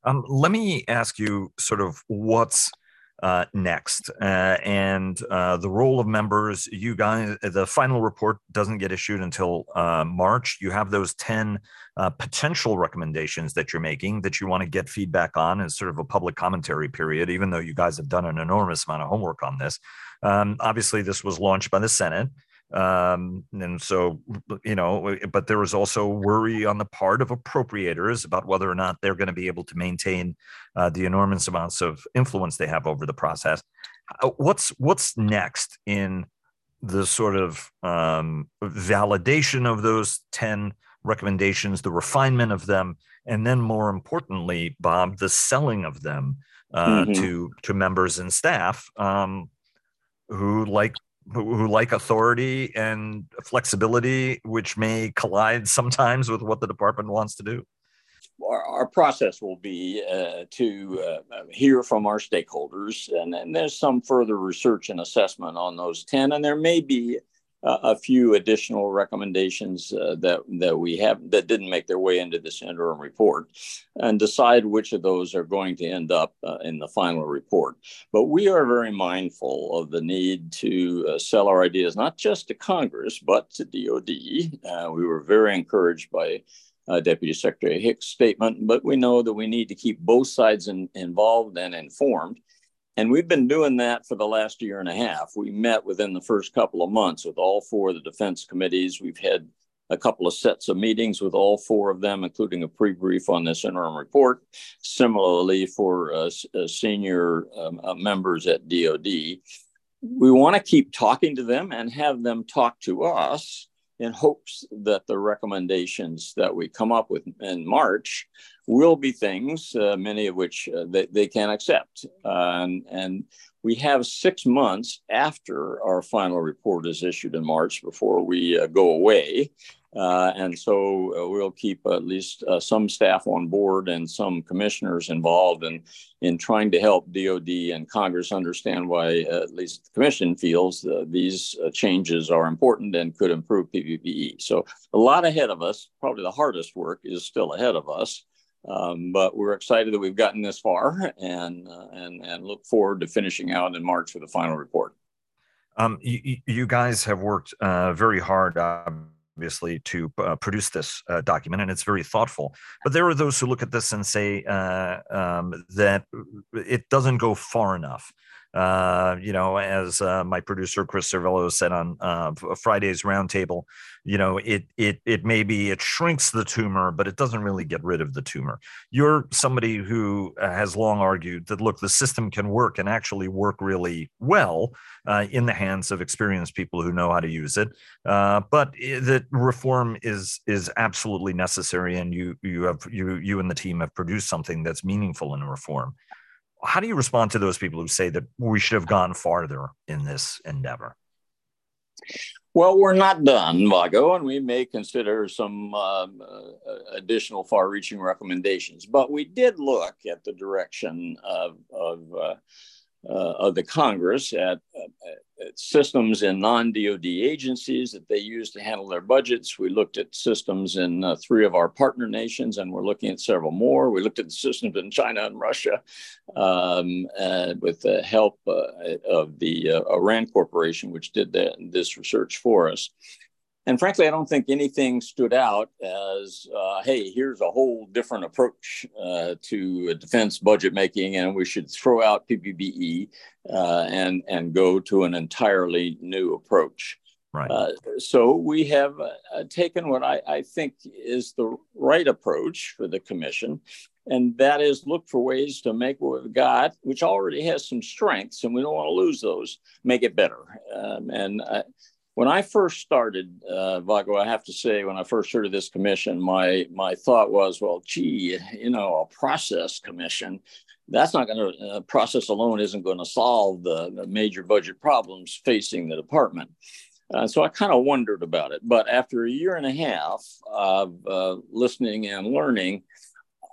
Um, 0.03 0.23
let 0.29 0.51
me 0.51 0.85
ask 0.87 1.19
you 1.19 1.51
sort 1.59 1.81
of 1.81 2.01
what's 2.07 2.71
uh, 3.21 3.45
next 3.53 4.09
uh, 4.21 4.57
and 4.63 5.21
uh, 5.29 5.57
the 5.57 5.69
role 5.69 5.99
of 5.99 6.07
members. 6.07 6.67
You 6.67 6.95
guys, 6.95 7.37
the 7.41 7.65
final 7.65 8.01
report 8.01 8.37
doesn't 8.51 8.77
get 8.77 8.91
issued 8.91 9.21
until 9.21 9.65
uh, 9.75 10.03
March. 10.05 10.57
You 10.61 10.71
have 10.71 10.91
those 10.91 11.13
10 11.15 11.59
uh, 11.97 12.09
potential 12.11 12.77
recommendations 12.77 13.53
that 13.53 13.73
you're 13.73 13.81
making 13.81 14.21
that 14.21 14.39
you 14.39 14.47
want 14.47 14.63
to 14.63 14.69
get 14.69 14.89
feedback 14.89 15.35
on 15.35 15.61
as 15.61 15.77
sort 15.77 15.89
of 15.89 15.97
a 15.97 16.03
public 16.03 16.35
commentary 16.35 16.89
period, 16.89 17.29
even 17.29 17.49
though 17.49 17.59
you 17.59 17.73
guys 17.73 17.97
have 17.97 18.09
done 18.09 18.25
an 18.25 18.37
enormous 18.37 18.87
amount 18.87 19.03
of 19.03 19.09
homework 19.09 19.43
on 19.43 19.57
this. 19.57 19.79
Um, 20.23 20.57
obviously, 20.59 21.01
this 21.01 21.23
was 21.23 21.39
launched 21.39 21.71
by 21.71 21.79
the 21.79 21.89
Senate 21.89 22.29
um, 22.73 23.43
and 23.51 23.81
so 23.81 24.21
you 24.63 24.75
know 24.75 25.17
but 25.31 25.47
there 25.47 25.57
was 25.57 25.73
also 25.73 26.07
worry 26.07 26.65
on 26.65 26.77
the 26.77 26.85
part 26.85 27.21
of 27.21 27.29
appropriators 27.29 28.25
about 28.25 28.45
whether 28.45 28.69
or 28.69 28.75
not 28.75 28.97
they're 29.01 29.15
going 29.15 29.27
to 29.27 29.33
be 29.33 29.47
able 29.47 29.63
to 29.63 29.75
maintain 29.75 30.35
uh, 30.75 30.89
the 30.89 31.05
enormous 31.05 31.47
amounts 31.47 31.81
of 31.81 32.05
influence 32.13 32.57
they 32.57 32.67
have 32.67 32.85
over 32.85 33.05
the 33.05 33.13
process 33.13 33.63
uh, 34.21 34.29
what's 34.37 34.69
what's 34.77 35.17
next 35.17 35.79
in 35.85 36.25
the 36.81 37.05
sort 37.05 37.35
of 37.35 37.71
um, 37.83 38.47
validation 38.63 39.65
of 39.65 39.81
those 39.81 40.21
10 40.31 40.73
recommendations 41.03 41.81
the 41.81 41.91
refinement 41.91 42.51
of 42.51 42.67
them 42.67 42.97
and 43.25 43.47
then 43.47 43.59
more 43.59 43.89
importantly 43.89 44.75
bob 44.79 45.17
the 45.17 45.29
selling 45.29 45.85
of 45.85 46.01
them 46.01 46.37
uh, 46.71 47.03
mm-hmm. 47.03 47.13
to 47.13 47.51
to 47.63 47.73
members 47.73 48.19
and 48.19 48.31
staff 48.31 48.91
um, 48.97 49.49
who 50.27 50.65
like 50.65 50.93
who, 51.33 51.67
like 51.67 51.91
authority 51.91 52.73
and 52.75 53.25
flexibility, 53.43 54.41
which 54.43 54.77
may 54.77 55.11
collide 55.15 55.67
sometimes 55.67 56.29
with 56.29 56.41
what 56.41 56.59
the 56.59 56.67
department 56.67 57.09
wants 57.09 57.35
to 57.35 57.43
do? 57.43 57.65
Our, 58.41 58.65
our 58.65 58.87
process 58.87 59.41
will 59.41 59.57
be 59.57 60.03
uh, 60.09 60.45
to 60.51 61.01
uh, 61.01 61.43
hear 61.51 61.83
from 61.83 62.07
our 62.07 62.19
stakeholders, 62.19 63.09
and, 63.11 63.35
and 63.35 63.55
there's 63.55 63.77
some 63.77 64.01
further 64.01 64.37
research 64.37 64.89
and 64.89 65.01
assessment 65.01 65.57
on 65.57 65.75
those 65.75 66.03
10, 66.05 66.31
and 66.31 66.43
there 66.43 66.55
may 66.55 66.79
be 66.79 67.19
a 67.63 67.95
few 67.95 68.35
additional 68.35 68.91
recommendations 68.91 69.91
uh, 69.93 70.15
that 70.19 70.39
that 70.59 70.77
we 70.77 70.97
have 70.97 71.17
that 71.29 71.47
didn't 71.47 71.69
make 71.69 71.87
their 71.87 71.99
way 71.99 72.19
into 72.19 72.39
this 72.39 72.61
interim 72.61 72.99
report, 72.99 73.49
and 73.97 74.19
decide 74.19 74.65
which 74.65 74.93
of 74.93 75.01
those 75.01 75.35
are 75.35 75.43
going 75.43 75.75
to 75.75 75.85
end 75.85 76.11
up 76.11 76.35
uh, 76.43 76.57
in 76.63 76.79
the 76.79 76.87
final 76.87 77.25
report. 77.25 77.75
But 78.13 78.25
we 78.25 78.47
are 78.47 78.65
very 78.65 78.91
mindful 78.91 79.77
of 79.77 79.91
the 79.91 80.01
need 80.01 80.51
to 80.53 81.07
uh, 81.09 81.19
sell 81.19 81.47
our 81.47 81.63
ideas 81.63 81.95
not 81.95 82.17
just 82.17 82.47
to 82.47 82.53
Congress 82.53 83.19
but 83.19 83.49
to 83.51 83.65
DoD. 83.65 84.59
Uh, 84.65 84.91
we 84.91 85.05
were 85.05 85.21
very 85.21 85.55
encouraged 85.55 86.11
by. 86.11 86.43
Uh, 86.87 86.99
Deputy 86.99 87.33
Secretary 87.33 87.79
Hicks' 87.79 88.07
statement, 88.07 88.65
but 88.65 88.83
we 88.83 88.95
know 88.95 89.21
that 89.21 89.31
we 89.31 89.45
need 89.45 89.67
to 89.67 89.75
keep 89.75 89.99
both 89.99 90.25
sides 90.25 90.67
in, 90.69 90.89
involved 90.95 91.55
and 91.55 91.75
informed 91.75 92.39
and 92.99 93.09
we've 93.09 93.29
been 93.29 93.47
doing 93.47 93.77
that 93.77 94.05
for 94.05 94.15
the 94.15 94.27
last 94.27 94.61
year 94.61 94.81
and 94.81 94.89
a 94.89 94.93
half. 94.93 95.31
We 95.33 95.51
met 95.51 95.85
within 95.85 96.11
the 96.11 96.19
first 96.19 96.53
couple 96.53 96.83
of 96.83 96.91
months 96.91 97.23
with 97.23 97.37
all 97.37 97.61
four 97.61 97.89
of 97.89 97.95
the 97.95 98.01
defense 98.01 98.43
committees. 98.43 98.99
We've 98.99 99.17
had 99.17 99.47
a 99.89 99.95
couple 99.95 100.27
of 100.27 100.33
sets 100.33 100.67
of 100.67 100.75
meetings 100.75 101.21
with 101.21 101.33
all 101.33 101.57
four 101.57 101.91
of 101.91 102.01
them, 102.01 102.25
including 102.25 102.61
a 102.63 102.67
pre-brief 102.67 103.29
on 103.29 103.45
this 103.45 103.63
interim 103.63 103.95
report. 103.95 104.43
Similarly, 104.81 105.65
for 105.65 106.13
uh, 106.13 106.29
senior 106.67 107.47
um, 107.57 107.79
uh, 107.81 107.93
members 107.93 108.47
at 108.47 108.67
DoD, 108.67 109.07
we 110.01 110.29
want 110.31 110.57
to 110.57 110.61
keep 110.61 110.91
talking 110.91 111.37
to 111.37 111.43
them 111.43 111.71
and 111.71 111.89
have 111.93 112.21
them 112.21 112.43
talk 112.43 112.81
to 112.81 113.05
us 113.05 113.69
in 113.99 114.13
hopes 114.13 114.65
that 114.71 115.05
the 115.07 115.17
recommendations 115.17 116.33
that 116.37 116.55
we 116.55 116.67
come 116.67 116.91
up 116.91 117.09
with 117.09 117.23
in 117.41 117.67
March 117.67 118.27
will 118.67 118.95
be 118.95 119.11
things, 119.11 119.75
uh, 119.75 119.97
many 119.97 120.27
of 120.27 120.35
which 120.35 120.69
uh, 120.75 120.85
they, 120.87 121.05
they 121.07 121.27
can 121.27 121.49
accept. 121.49 122.05
Uh, 122.23 122.63
and, 122.63 122.85
and 122.89 123.23
we 123.61 123.75
have 123.75 124.05
six 124.05 124.45
months 124.45 125.01
after 125.09 125.83
our 125.83 126.01
final 126.01 126.39
report 126.39 126.87
is 126.87 127.03
issued 127.03 127.35
in 127.35 127.45
March 127.45 127.81
before 127.83 128.23
we 128.23 128.57
uh, 128.57 128.67
go 128.67 128.91
away. 128.91 129.51
Uh, 129.95 130.31
and 130.35 130.57
so 130.57 131.13
uh, 131.17 131.27
we'll 131.27 131.49
keep 131.49 131.81
at 131.87 132.05
least 132.05 132.43
some 132.59 132.87
staff 132.87 133.25
on 133.25 133.47
board 133.47 133.89
and 133.89 134.07
some 134.07 134.41
commissioners 134.43 135.09
involved 135.09 135.63
in, 135.63 135.81
in 136.21 136.37
trying 136.37 136.69
to 136.69 136.79
help 136.79 137.11
DOD 137.11 137.49
and 137.73 137.89
Congress 137.89 138.31
understand 138.31 138.87
why 138.87 139.21
at 139.21 139.53
least 139.53 139.85
the 139.85 139.91
commission 139.91 140.35
feels 140.35 140.85
these 141.07 141.55
changes 141.73 142.29
are 142.29 142.45
important 142.45 142.95
and 142.95 143.17
could 143.17 143.31
improve 143.31 143.71
PPBE. 143.71 144.39
So 144.39 144.63
a 144.93 144.97
lot 144.97 145.25
ahead 145.25 145.49
of 145.49 145.63
us. 145.63 145.89
Probably 145.99 146.21
the 146.21 146.31
hardest 146.31 146.75
work 146.75 146.99
is 147.03 147.25
still 147.25 147.53
ahead 147.53 147.75
of 147.75 147.89
us. 147.89 148.25
Um, 148.67 149.11
but 149.11 149.37
we're 149.37 149.53
excited 149.53 149.93
that 149.93 149.99
we've 149.99 150.15
gotten 150.15 150.41
this 150.41 150.59
far 150.59 151.13
and, 151.17 151.67
uh, 151.67 151.87
and, 151.93 152.25
and 152.25 152.45
look 152.45 152.65
forward 152.65 153.01
to 153.01 153.07
finishing 153.07 153.51
out 153.51 153.75
in 153.75 153.83
March 153.83 154.13
with 154.13 154.21
the 154.21 154.27
final 154.27 154.57
report. 154.57 154.95
Um, 155.77 155.97
you, 156.01 156.37
you, 156.45 156.67
guys 156.67 157.05
have 157.05 157.21
worked 157.21 157.53
uh, 157.61 157.93
very 157.93 158.19
hard, 158.19 158.57
obviously, 159.39 159.79
to 159.79 160.11
uh, 160.17 160.35
produce 160.35 160.69
this 160.69 161.01
uh, 161.07 161.21
document, 161.21 161.61
and 161.61 161.71
it's 161.71 161.83
very 161.83 162.03
thoughtful. 162.03 162.53
But 162.83 162.91
there 162.91 163.07
are 163.07 163.15
those 163.15 163.39
who 163.39 163.45
look 163.45 163.63
at 163.63 163.71
this 163.71 163.93
and 163.93 164.05
say 164.05 164.43
uh, 164.43 164.99
um, 165.09 165.63
that 165.75 166.03
it 166.53 166.89
doesn't 166.89 167.19
go 167.19 167.35
far 167.35 167.73
enough. 167.73 168.11
Uh, 168.53 169.15
you 169.21 169.31
know, 169.31 169.57
as 169.57 170.01
uh, 170.01 170.23
my 170.23 170.39
producer 170.39 170.83
Chris 170.83 171.11
Cervello 171.11 171.51
said 171.51 171.71
on 171.71 171.97
uh, 171.99 172.31
Friday's 172.55 173.03
roundtable, 173.03 173.63
you 174.03 174.17
know, 174.17 174.39
it 174.39 174.65
it 174.75 175.01
it 175.05 175.23
maybe 175.23 175.69
it 175.69 175.81
shrinks 175.81 176.31
the 176.31 176.43
tumor, 176.43 176.91
but 176.91 177.07
it 177.07 177.15
doesn't 177.15 177.43
really 177.43 177.63
get 177.63 177.83
rid 177.83 178.01
of 178.01 178.15
the 178.15 178.23
tumor. 178.23 178.59
You're 178.89 179.27
somebody 179.31 179.77
who 179.77 180.33
uh, 180.41 180.49
has 180.49 180.75
long 180.75 180.97
argued 180.97 181.45
that 181.47 181.61
look, 181.61 181.79
the 181.79 181.89
system 181.89 182.31
can 182.31 182.49
work 182.49 182.79
and 182.79 182.89
actually 182.89 183.27
work 183.27 183.57
really 183.59 184.09
well 184.19 184.73
uh, 185.05 185.27
in 185.29 185.45
the 185.45 185.53
hands 185.53 185.91
of 185.91 186.01
experienced 186.01 186.55
people 186.55 186.81
who 186.81 186.91
know 186.91 187.11
how 187.11 187.19
to 187.19 187.29
use 187.29 187.55
it. 187.55 187.69
But 188.03 188.71
that 188.71 189.25
reform 189.29 189.97
is 190.01 190.39
is 190.47 190.71
absolutely 190.75 191.33
necessary, 191.33 191.97
and 191.97 192.15
you 192.15 192.35
you 192.41 192.63
have 192.63 192.79
you 192.89 193.17
you 193.17 193.39
and 193.39 193.51
the 193.51 193.55
team 193.55 193.81
have 193.81 193.93
produced 193.93 194.27
something 194.27 194.63
that's 194.63 194.83
meaningful 194.83 195.35
in 195.35 195.43
reform 195.43 195.93
how 196.63 196.79
do 196.79 196.87
you 196.87 196.95
respond 196.95 197.31
to 197.31 197.39
those 197.39 197.57
people 197.57 197.81
who 197.81 197.87
say 197.87 198.09
that 198.09 198.25
we 198.37 198.59
should 198.59 198.75
have 198.75 198.87
gone 198.87 199.13
farther 199.13 199.69
in 199.87 200.03
this 200.03 200.41
endeavor? 200.45 200.95
Well, 202.53 202.79
we're 202.79 202.93
not 202.93 203.23
done, 203.23 203.69
Vago, 203.69 204.15
and 204.15 204.25
we 204.25 204.39
may 204.39 204.65
consider 204.65 205.27
some 205.27 205.73
um, 205.73 206.21
uh, 206.21 206.93
additional 206.93 207.43
far 207.43 207.69
reaching 207.69 207.99
recommendations. 208.01 208.85
But 208.85 209.11
we 209.11 209.23
did 209.23 209.59
look 209.59 209.95
at 210.09 210.23
the 210.23 210.33
direction 210.33 211.15
of, 211.23 211.57
of 211.71 212.03
uh, 212.13 212.35
of 213.07 213.55
the 213.55 213.63
Congress 213.63 214.33
at, 214.33 214.59
at 215.45 215.57
systems 215.59 216.23
in 216.23 216.39
non 216.39 216.71
DoD 216.71 217.05
agencies 217.05 217.91
that 217.91 218.07
they 218.07 218.17
use 218.17 218.51
to 218.51 218.61
handle 218.61 218.87
their 218.87 219.01
budgets. 219.01 219.57
We 219.57 219.69
looked 219.69 219.97
at 219.97 220.13
systems 220.13 220.77
in 220.77 221.03
uh, 221.03 221.15
three 221.15 221.45
of 221.45 221.55
our 221.55 221.69
partner 221.69 222.07
nations, 222.07 222.57
and 222.57 222.71
we're 222.71 222.85
looking 222.85 223.09
at 223.09 223.19
several 223.19 223.51
more. 223.51 223.89
We 223.89 224.01
looked 224.01 224.19
at 224.19 224.25
the 224.25 224.31
systems 224.31 224.75
in 224.75 224.91
China 224.91 225.25
and 225.25 225.39
Russia 225.39 225.81
um, 226.35 227.07
uh, 227.19 227.53
with 227.59 227.81
the 227.81 228.01
help 228.01 228.39
uh, 228.47 228.97
of 229.09 229.39
the 229.39 229.71
uh, 229.71 229.99
RAND 229.99 230.33
Corporation, 230.33 230.91
which 230.91 231.11
did 231.11 231.31
that, 231.33 231.55
this 231.59 231.97
research 231.97 232.37
for 232.37 232.69
us. 232.69 232.89
And 233.69 233.77
frankly, 233.77 234.07
I 234.07 234.09
don't 234.09 234.27
think 234.27 234.45
anything 234.47 234.99
stood 234.99 235.31
out 235.31 235.69
as, 235.83 236.47
uh, 236.57 236.81
hey, 236.81 237.11
here's 237.11 237.39
a 237.39 237.51
whole 237.51 237.87
different 237.91 238.25
approach 238.25 238.83
uh, 238.99 239.35
to 239.43 239.93
defense 239.93 240.39
budget 240.39 240.73
making, 240.73 241.17
and 241.17 241.35
we 241.35 241.45
should 241.45 241.69
throw 241.69 242.01
out 242.01 242.27
PPBE 242.27 243.09
uh, 243.47 243.85
and, 243.87 244.23
and 244.27 244.55
go 244.55 244.79
to 244.79 245.03
an 245.03 245.13
entirely 245.13 245.99
new 246.01 246.33
approach. 246.33 246.97
Right. 247.31 247.51
Uh, 247.51 247.73
so 247.99 248.33
we 248.33 248.65
have 248.69 248.99
uh, 248.99 249.43
taken 249.49 249.87
what 249.89 250.01
I, 250.01 250.19
I 250.27 250.41
think 250.41 250.73
is 250.85 251.33
the 251.33 251.55
right 251.75 252.07
approach 252.07 252.73
for 252.75 252.87
the 252.87 252.99
commission, 252.99 253.61
and 254.07 254.35
that 254.39 254.61
is 254.61 254.87
look 254.87 255.07
for 255.07 255.23
ways 255.23 255.61
to 255.61 255.73
make 255.73 256.01
what 256.01 256.23
we've 256.23 256.33
got, 256.33 256.75
which 256.81 257.03
already 257.03 257.43
has 257.43 257.69
some 257.69 257.83
strengths, 257.83 258.43
and 258.43 258.51
we 258.51 258.63
don't 258.63 258.73
want 258.73 258.87
to 258.87 258.93
lose 258.93 259.21
those, 259.21 259.59
make 259.83 260.01
it 260.01 260.15
better. 260.15 260.59
Um, 260.73 261.11
and 261.11 261.39
uh, 261.41 261.61
when 262.19 262.27
I 262.27 262.41
first 262.41 262.81
started, 262.81 263.33
uh, 263.49 263.79
Vago, 263.79 264.17
I 264.17 264.25
have 264.25 264.43
to 264.43 264.51
say, 264.51 264.83
when 264.83 264.97
I 264.97 265.05
first 265.05 265.31
heard 265.31 265.45
of 265.45 265.53
this 265.53 265.69
commission, 265.69 266.21
my 266.21 266.67
my 266.69 266.93
thought 266.95 267.31
was, 267.31 267.61
well, 267.61 267.81
gee, 267.85 268.37
you 268.51 268.69
know, 268.71 269.07
a 269.09 269.15
process 269.15 269.79
commission, 269.79 270.41
that's 270.89 271.13
not 271.13 271.27
going 271.27 271.53
to 271.53 271.65
uh, 271.65 271.79
process 271.79 272.27
alone 272.27 272.59
isn't 272.59 272.83
going 272.83 272.97
to 272.97 273.05
solve 273.05 273.63
the, 273.63 273.93
the, 273.95 274.05
major 274.05 274.43
budget 274.43 274.81
problems 274.81 275.39
facing 275.45 275.87
the 275.87 275.95
department. 275.95 276.51
Uh, 277.13 277.25
so 277.25 277.41
I 277.41 277.47
kind 277.47 277.71
of 277.71 277.85
wondered 277.85 278.21
about 278.21 278.51
it. 278.51 278.59
But 278.65 278.89
after 278.89 279.23
a 279.23 279.31
year 279.31 279.55
and 279.55 279.65
a 279.65 279.71
half 279.71 280.21
of 280.51 280.95
uh, 281.07 281.37
listening 281.53 282.07
and 282.07 282.27
learning, 282.27 282.83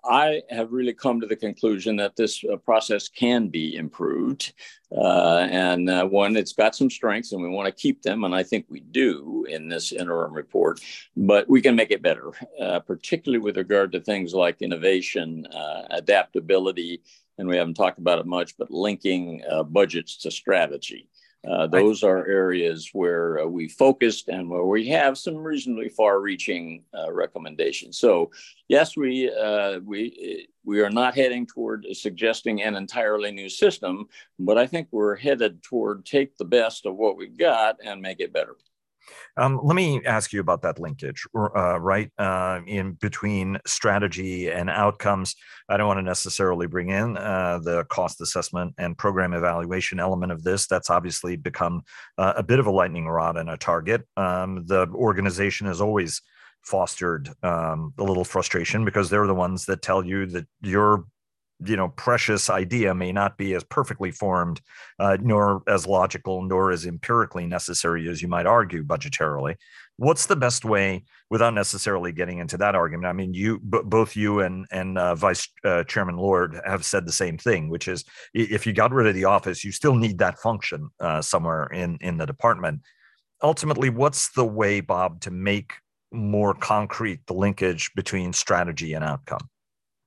I 0.09 0.43
have 0.51 0.73
really 0.73 0.93
come 0.93 1.21
to 1.21 1.27
the 1.27 1.37
conclusion 1.37 1.97
that 1.97 2.17
this 2.17 2.43
uh, 2.45 2.57
process 2.57 3.09
can 3.09 3.49
be 3.49 3.77
improved. 3.77 4.53
Uh, 4.97 5.47
and 5.51 5.91
uh, 5.91 6.05
one, 6.07 6.37
it's 6.37 6.53
got 6.53 6.77
some 6.77 6.91
strengths 6.91 7.33
and 7.33 7.43
we 7.43 7.49
want 7.49 7.67
to 7.67 7.73
keep 7.73 8.03
them. 8.03 8.25
And 8.25 8.35
I 8.35 8.43
think 8.43 8.67
we 8.69 8.81
do 8.81 9.47
in 9.49 9.69
this 9.69 9.93
interim 9.93 10.33
report, 10.33 10.81
but 11.17 11.49
we 11.49 11.61
can 11.61 11.75
make 11.75 11.91
it 11.91 12.03
better, 12.03 12.31
uh, 12.61 12.81
particularly 12.81 13.43
with 13.43 13.57
regard 13.57 13.93
to 13.93 14.01
things 14.01 14.35
like 14.35 14.63
innovation, 14.63 15.47
uh, 15.47 15.83
adaptability, 15.91 17.03
and 17.39 17.49
we 17.49 17.57
haven't 17.57 17.75
talked 17.75 17.99
about 17.99 18.19
it 18.19 18.27
much, 18.27 18.57
but 18.57 18.71
linking 18.71 19.43
uh, 19.51 19.63
budgets 19.63 20.17
to 20.19 20.31
strategy. 20.31 21.09
Uh, 21.49 21.67
those 21.67 22.03
are 22.03 22.27
areas 22.27 22.91
where 22.93 23.41
uh, 23.41 23.47
we 23.47 23.69
focused 23.69 24.29
and 24.29 24.51
where 24.51 24.65
we 24.65 24.87
have 24.89 25.17
some 25.17 25.37
reasonably 25.37 25.89
far-reaching 25.89 26.83
uh, 26.93 27.13
recommendations. 27.13 27.99
So, 27.99 28.31
yes, 28.69 28.97
we 28.97 29.31
uh, 29.31 29.79
we 29.85 30.49
we 30.65 30.81
are 30.81 30.91
not 30.91 31.15
heading 31.15 31.47
toward 31.47 31.87
suggesting 31.93 32.63
an 32.63 32.75
entirely 32.75 33.31
new 33.31 33.49
system, 33.49 34.09
but 34.39 34.59
I 34.59 34.67
think 34.67 34.89
we're 34.91 35.15
headed 35.15 35.63
toward 35.63 36.05
take 36.05 36.37
the 36.37 36.45
best 36.45 36.87
of 36.87 36.97
what 36.97 37.17
we've 37.17 37.39
got 37.39 37.77
and 37.85 38.03
make 38.03 38.21
it 38.21 38.33
better. 38.33 38.57
Um, 39.37 39.61
let 39.63 39.75
me 39.75 40.05
ask 40.05 40.33
you 40.33 40.41
about 40.41 40.63
that 40.63 40.79
linkage, 40.79 41.25
uh, 41.35 41.79
right? 41.81 42.11
Uh, 42.19 42.61
in 42.67 42.93
between 42.93 43.59
strategy 43.67 44.51
and 44.51 44.71
outcomes. 44.71 45.35
I 45.69 45.77
don't 45.77 45.89
want 45.89 45.99
to 45.99 46.03
necessarily 46.03 46.67
bring 46.67 46.91
in 46.91 47.17
uh, 47.17 47.61
the 47.63 47.85
cost 47.85 48.21
assessment 48.21 48.75
and 48.79 48.97
program 48.97 49.33
evaluation 49.33 50.01
element 50.01 50.33
of 50.33 50.43
this. 50.43 50.67
That's 50.67 50.91
obviously 50.91 51.37
become 51.37 51.83
uh, 52.19 52.35
a 52.37 52.43
bit 52.43 52.59
of 52.59 52.67
a 52.67 52.71
lightning 52.71 53.07
rod 53.07 53.37
and 53.37 53.51
a 53.51 53.57
target. 53.57 54.03
Um, 54.17 54.65
the 54.67 54.87
organization 54.95 55.67
has 55.67 55.81
always 55.81 56.23
fostered 56.63 57.31
um, 57.45 57.95
a 57.99 58.03
little 58.03 58.25
frustration 58.25 58.85
because 58.85 59.09
they're 59.09 59.27
the 59.27 59.35
ones 59.35 59.67
that 59.67 59.83
tell 59.83 60.05
you 60.05 60.27
that 60.27 60.47
your 60.63 61.05
you 61.65 61.77
know 61.77 61.89
precious 61.89 62.51
idea 62.51 62.95
may 62.95 63.13
not 63.13 63.39
be 63.39 63.55
as 63.55 63.65
perfectly 63.65 64.11
formed 64.11 64.61
uh, 64.99 65.17
nor 65.21 65.63
as 65.67 65.87
logical 65.87 66.43
nor 66.43 66.71
as 66.71 66.87
empirically 66.87 67.47
necessary 67.47 68.09
as 68.09 68.21
you 68.21 68.29
might 68.29 68.47
argue 68.47 68.85
budgetarily. 68.85 69.57
What's 69.97 70.27
the 70.27 70.37
best 70.37 70.65
way 70.65 71.05
without 71.31 71.55
necessarily 71.55 72.13
getting 72.13 72.39
into 72.39 72.57
that 72.57 72.75
argument 72.75 73.07
i 73.07 73.13
mean 73.13 73.35
you 73.35 73.59
b- 73.59 73.81
both 73.85 74.17
you 74.17 74.41
and 74.41 74.67
and 74.71 74.99
uh, 74.99 75.15
vice 75.15 75.49
uh, 75.65 75.83
chairman 75.85 76.17
lord 76.17 76.61
have 76.65 76.85
said 76.85 77.07
the 77.07 77.13
same 77.13 77.39
thing 77.39 77.69
which 77.69 77.89
is 77.89 78.05
if 78.35 78.67
you 78.67 78.73
got 78.73 78.93
rid 78.93 79.07
of 79.07 79.15
the 79.15 79.25
office 79.25 79.65
you 79.65 79.73
still 79.73 79.95
need 79.95 80.19
that 80.19 80.39
function 80.39 80.89
uh, 81.01 81.21
somewhere 81.21 81.67
in 81.67 81.99
in 82.01 82.19
the 82.19 82.27
department. 82.27 82.81
Ultimately 83.43 83.91
what's 83.91 84.31
the 84.33 84.45
way 84.45 84.81
bob 84.81 85.21
to 85.23 85.31
make 85.31 85.73
more 86.13 86.55
concrete 86.55 87.21
the 87.27 87.35
linkage 87.35 87.91
between 87.95 88.33
strategy 88.33 88.95
and 88.95 89.05
outcome 89.05 89.49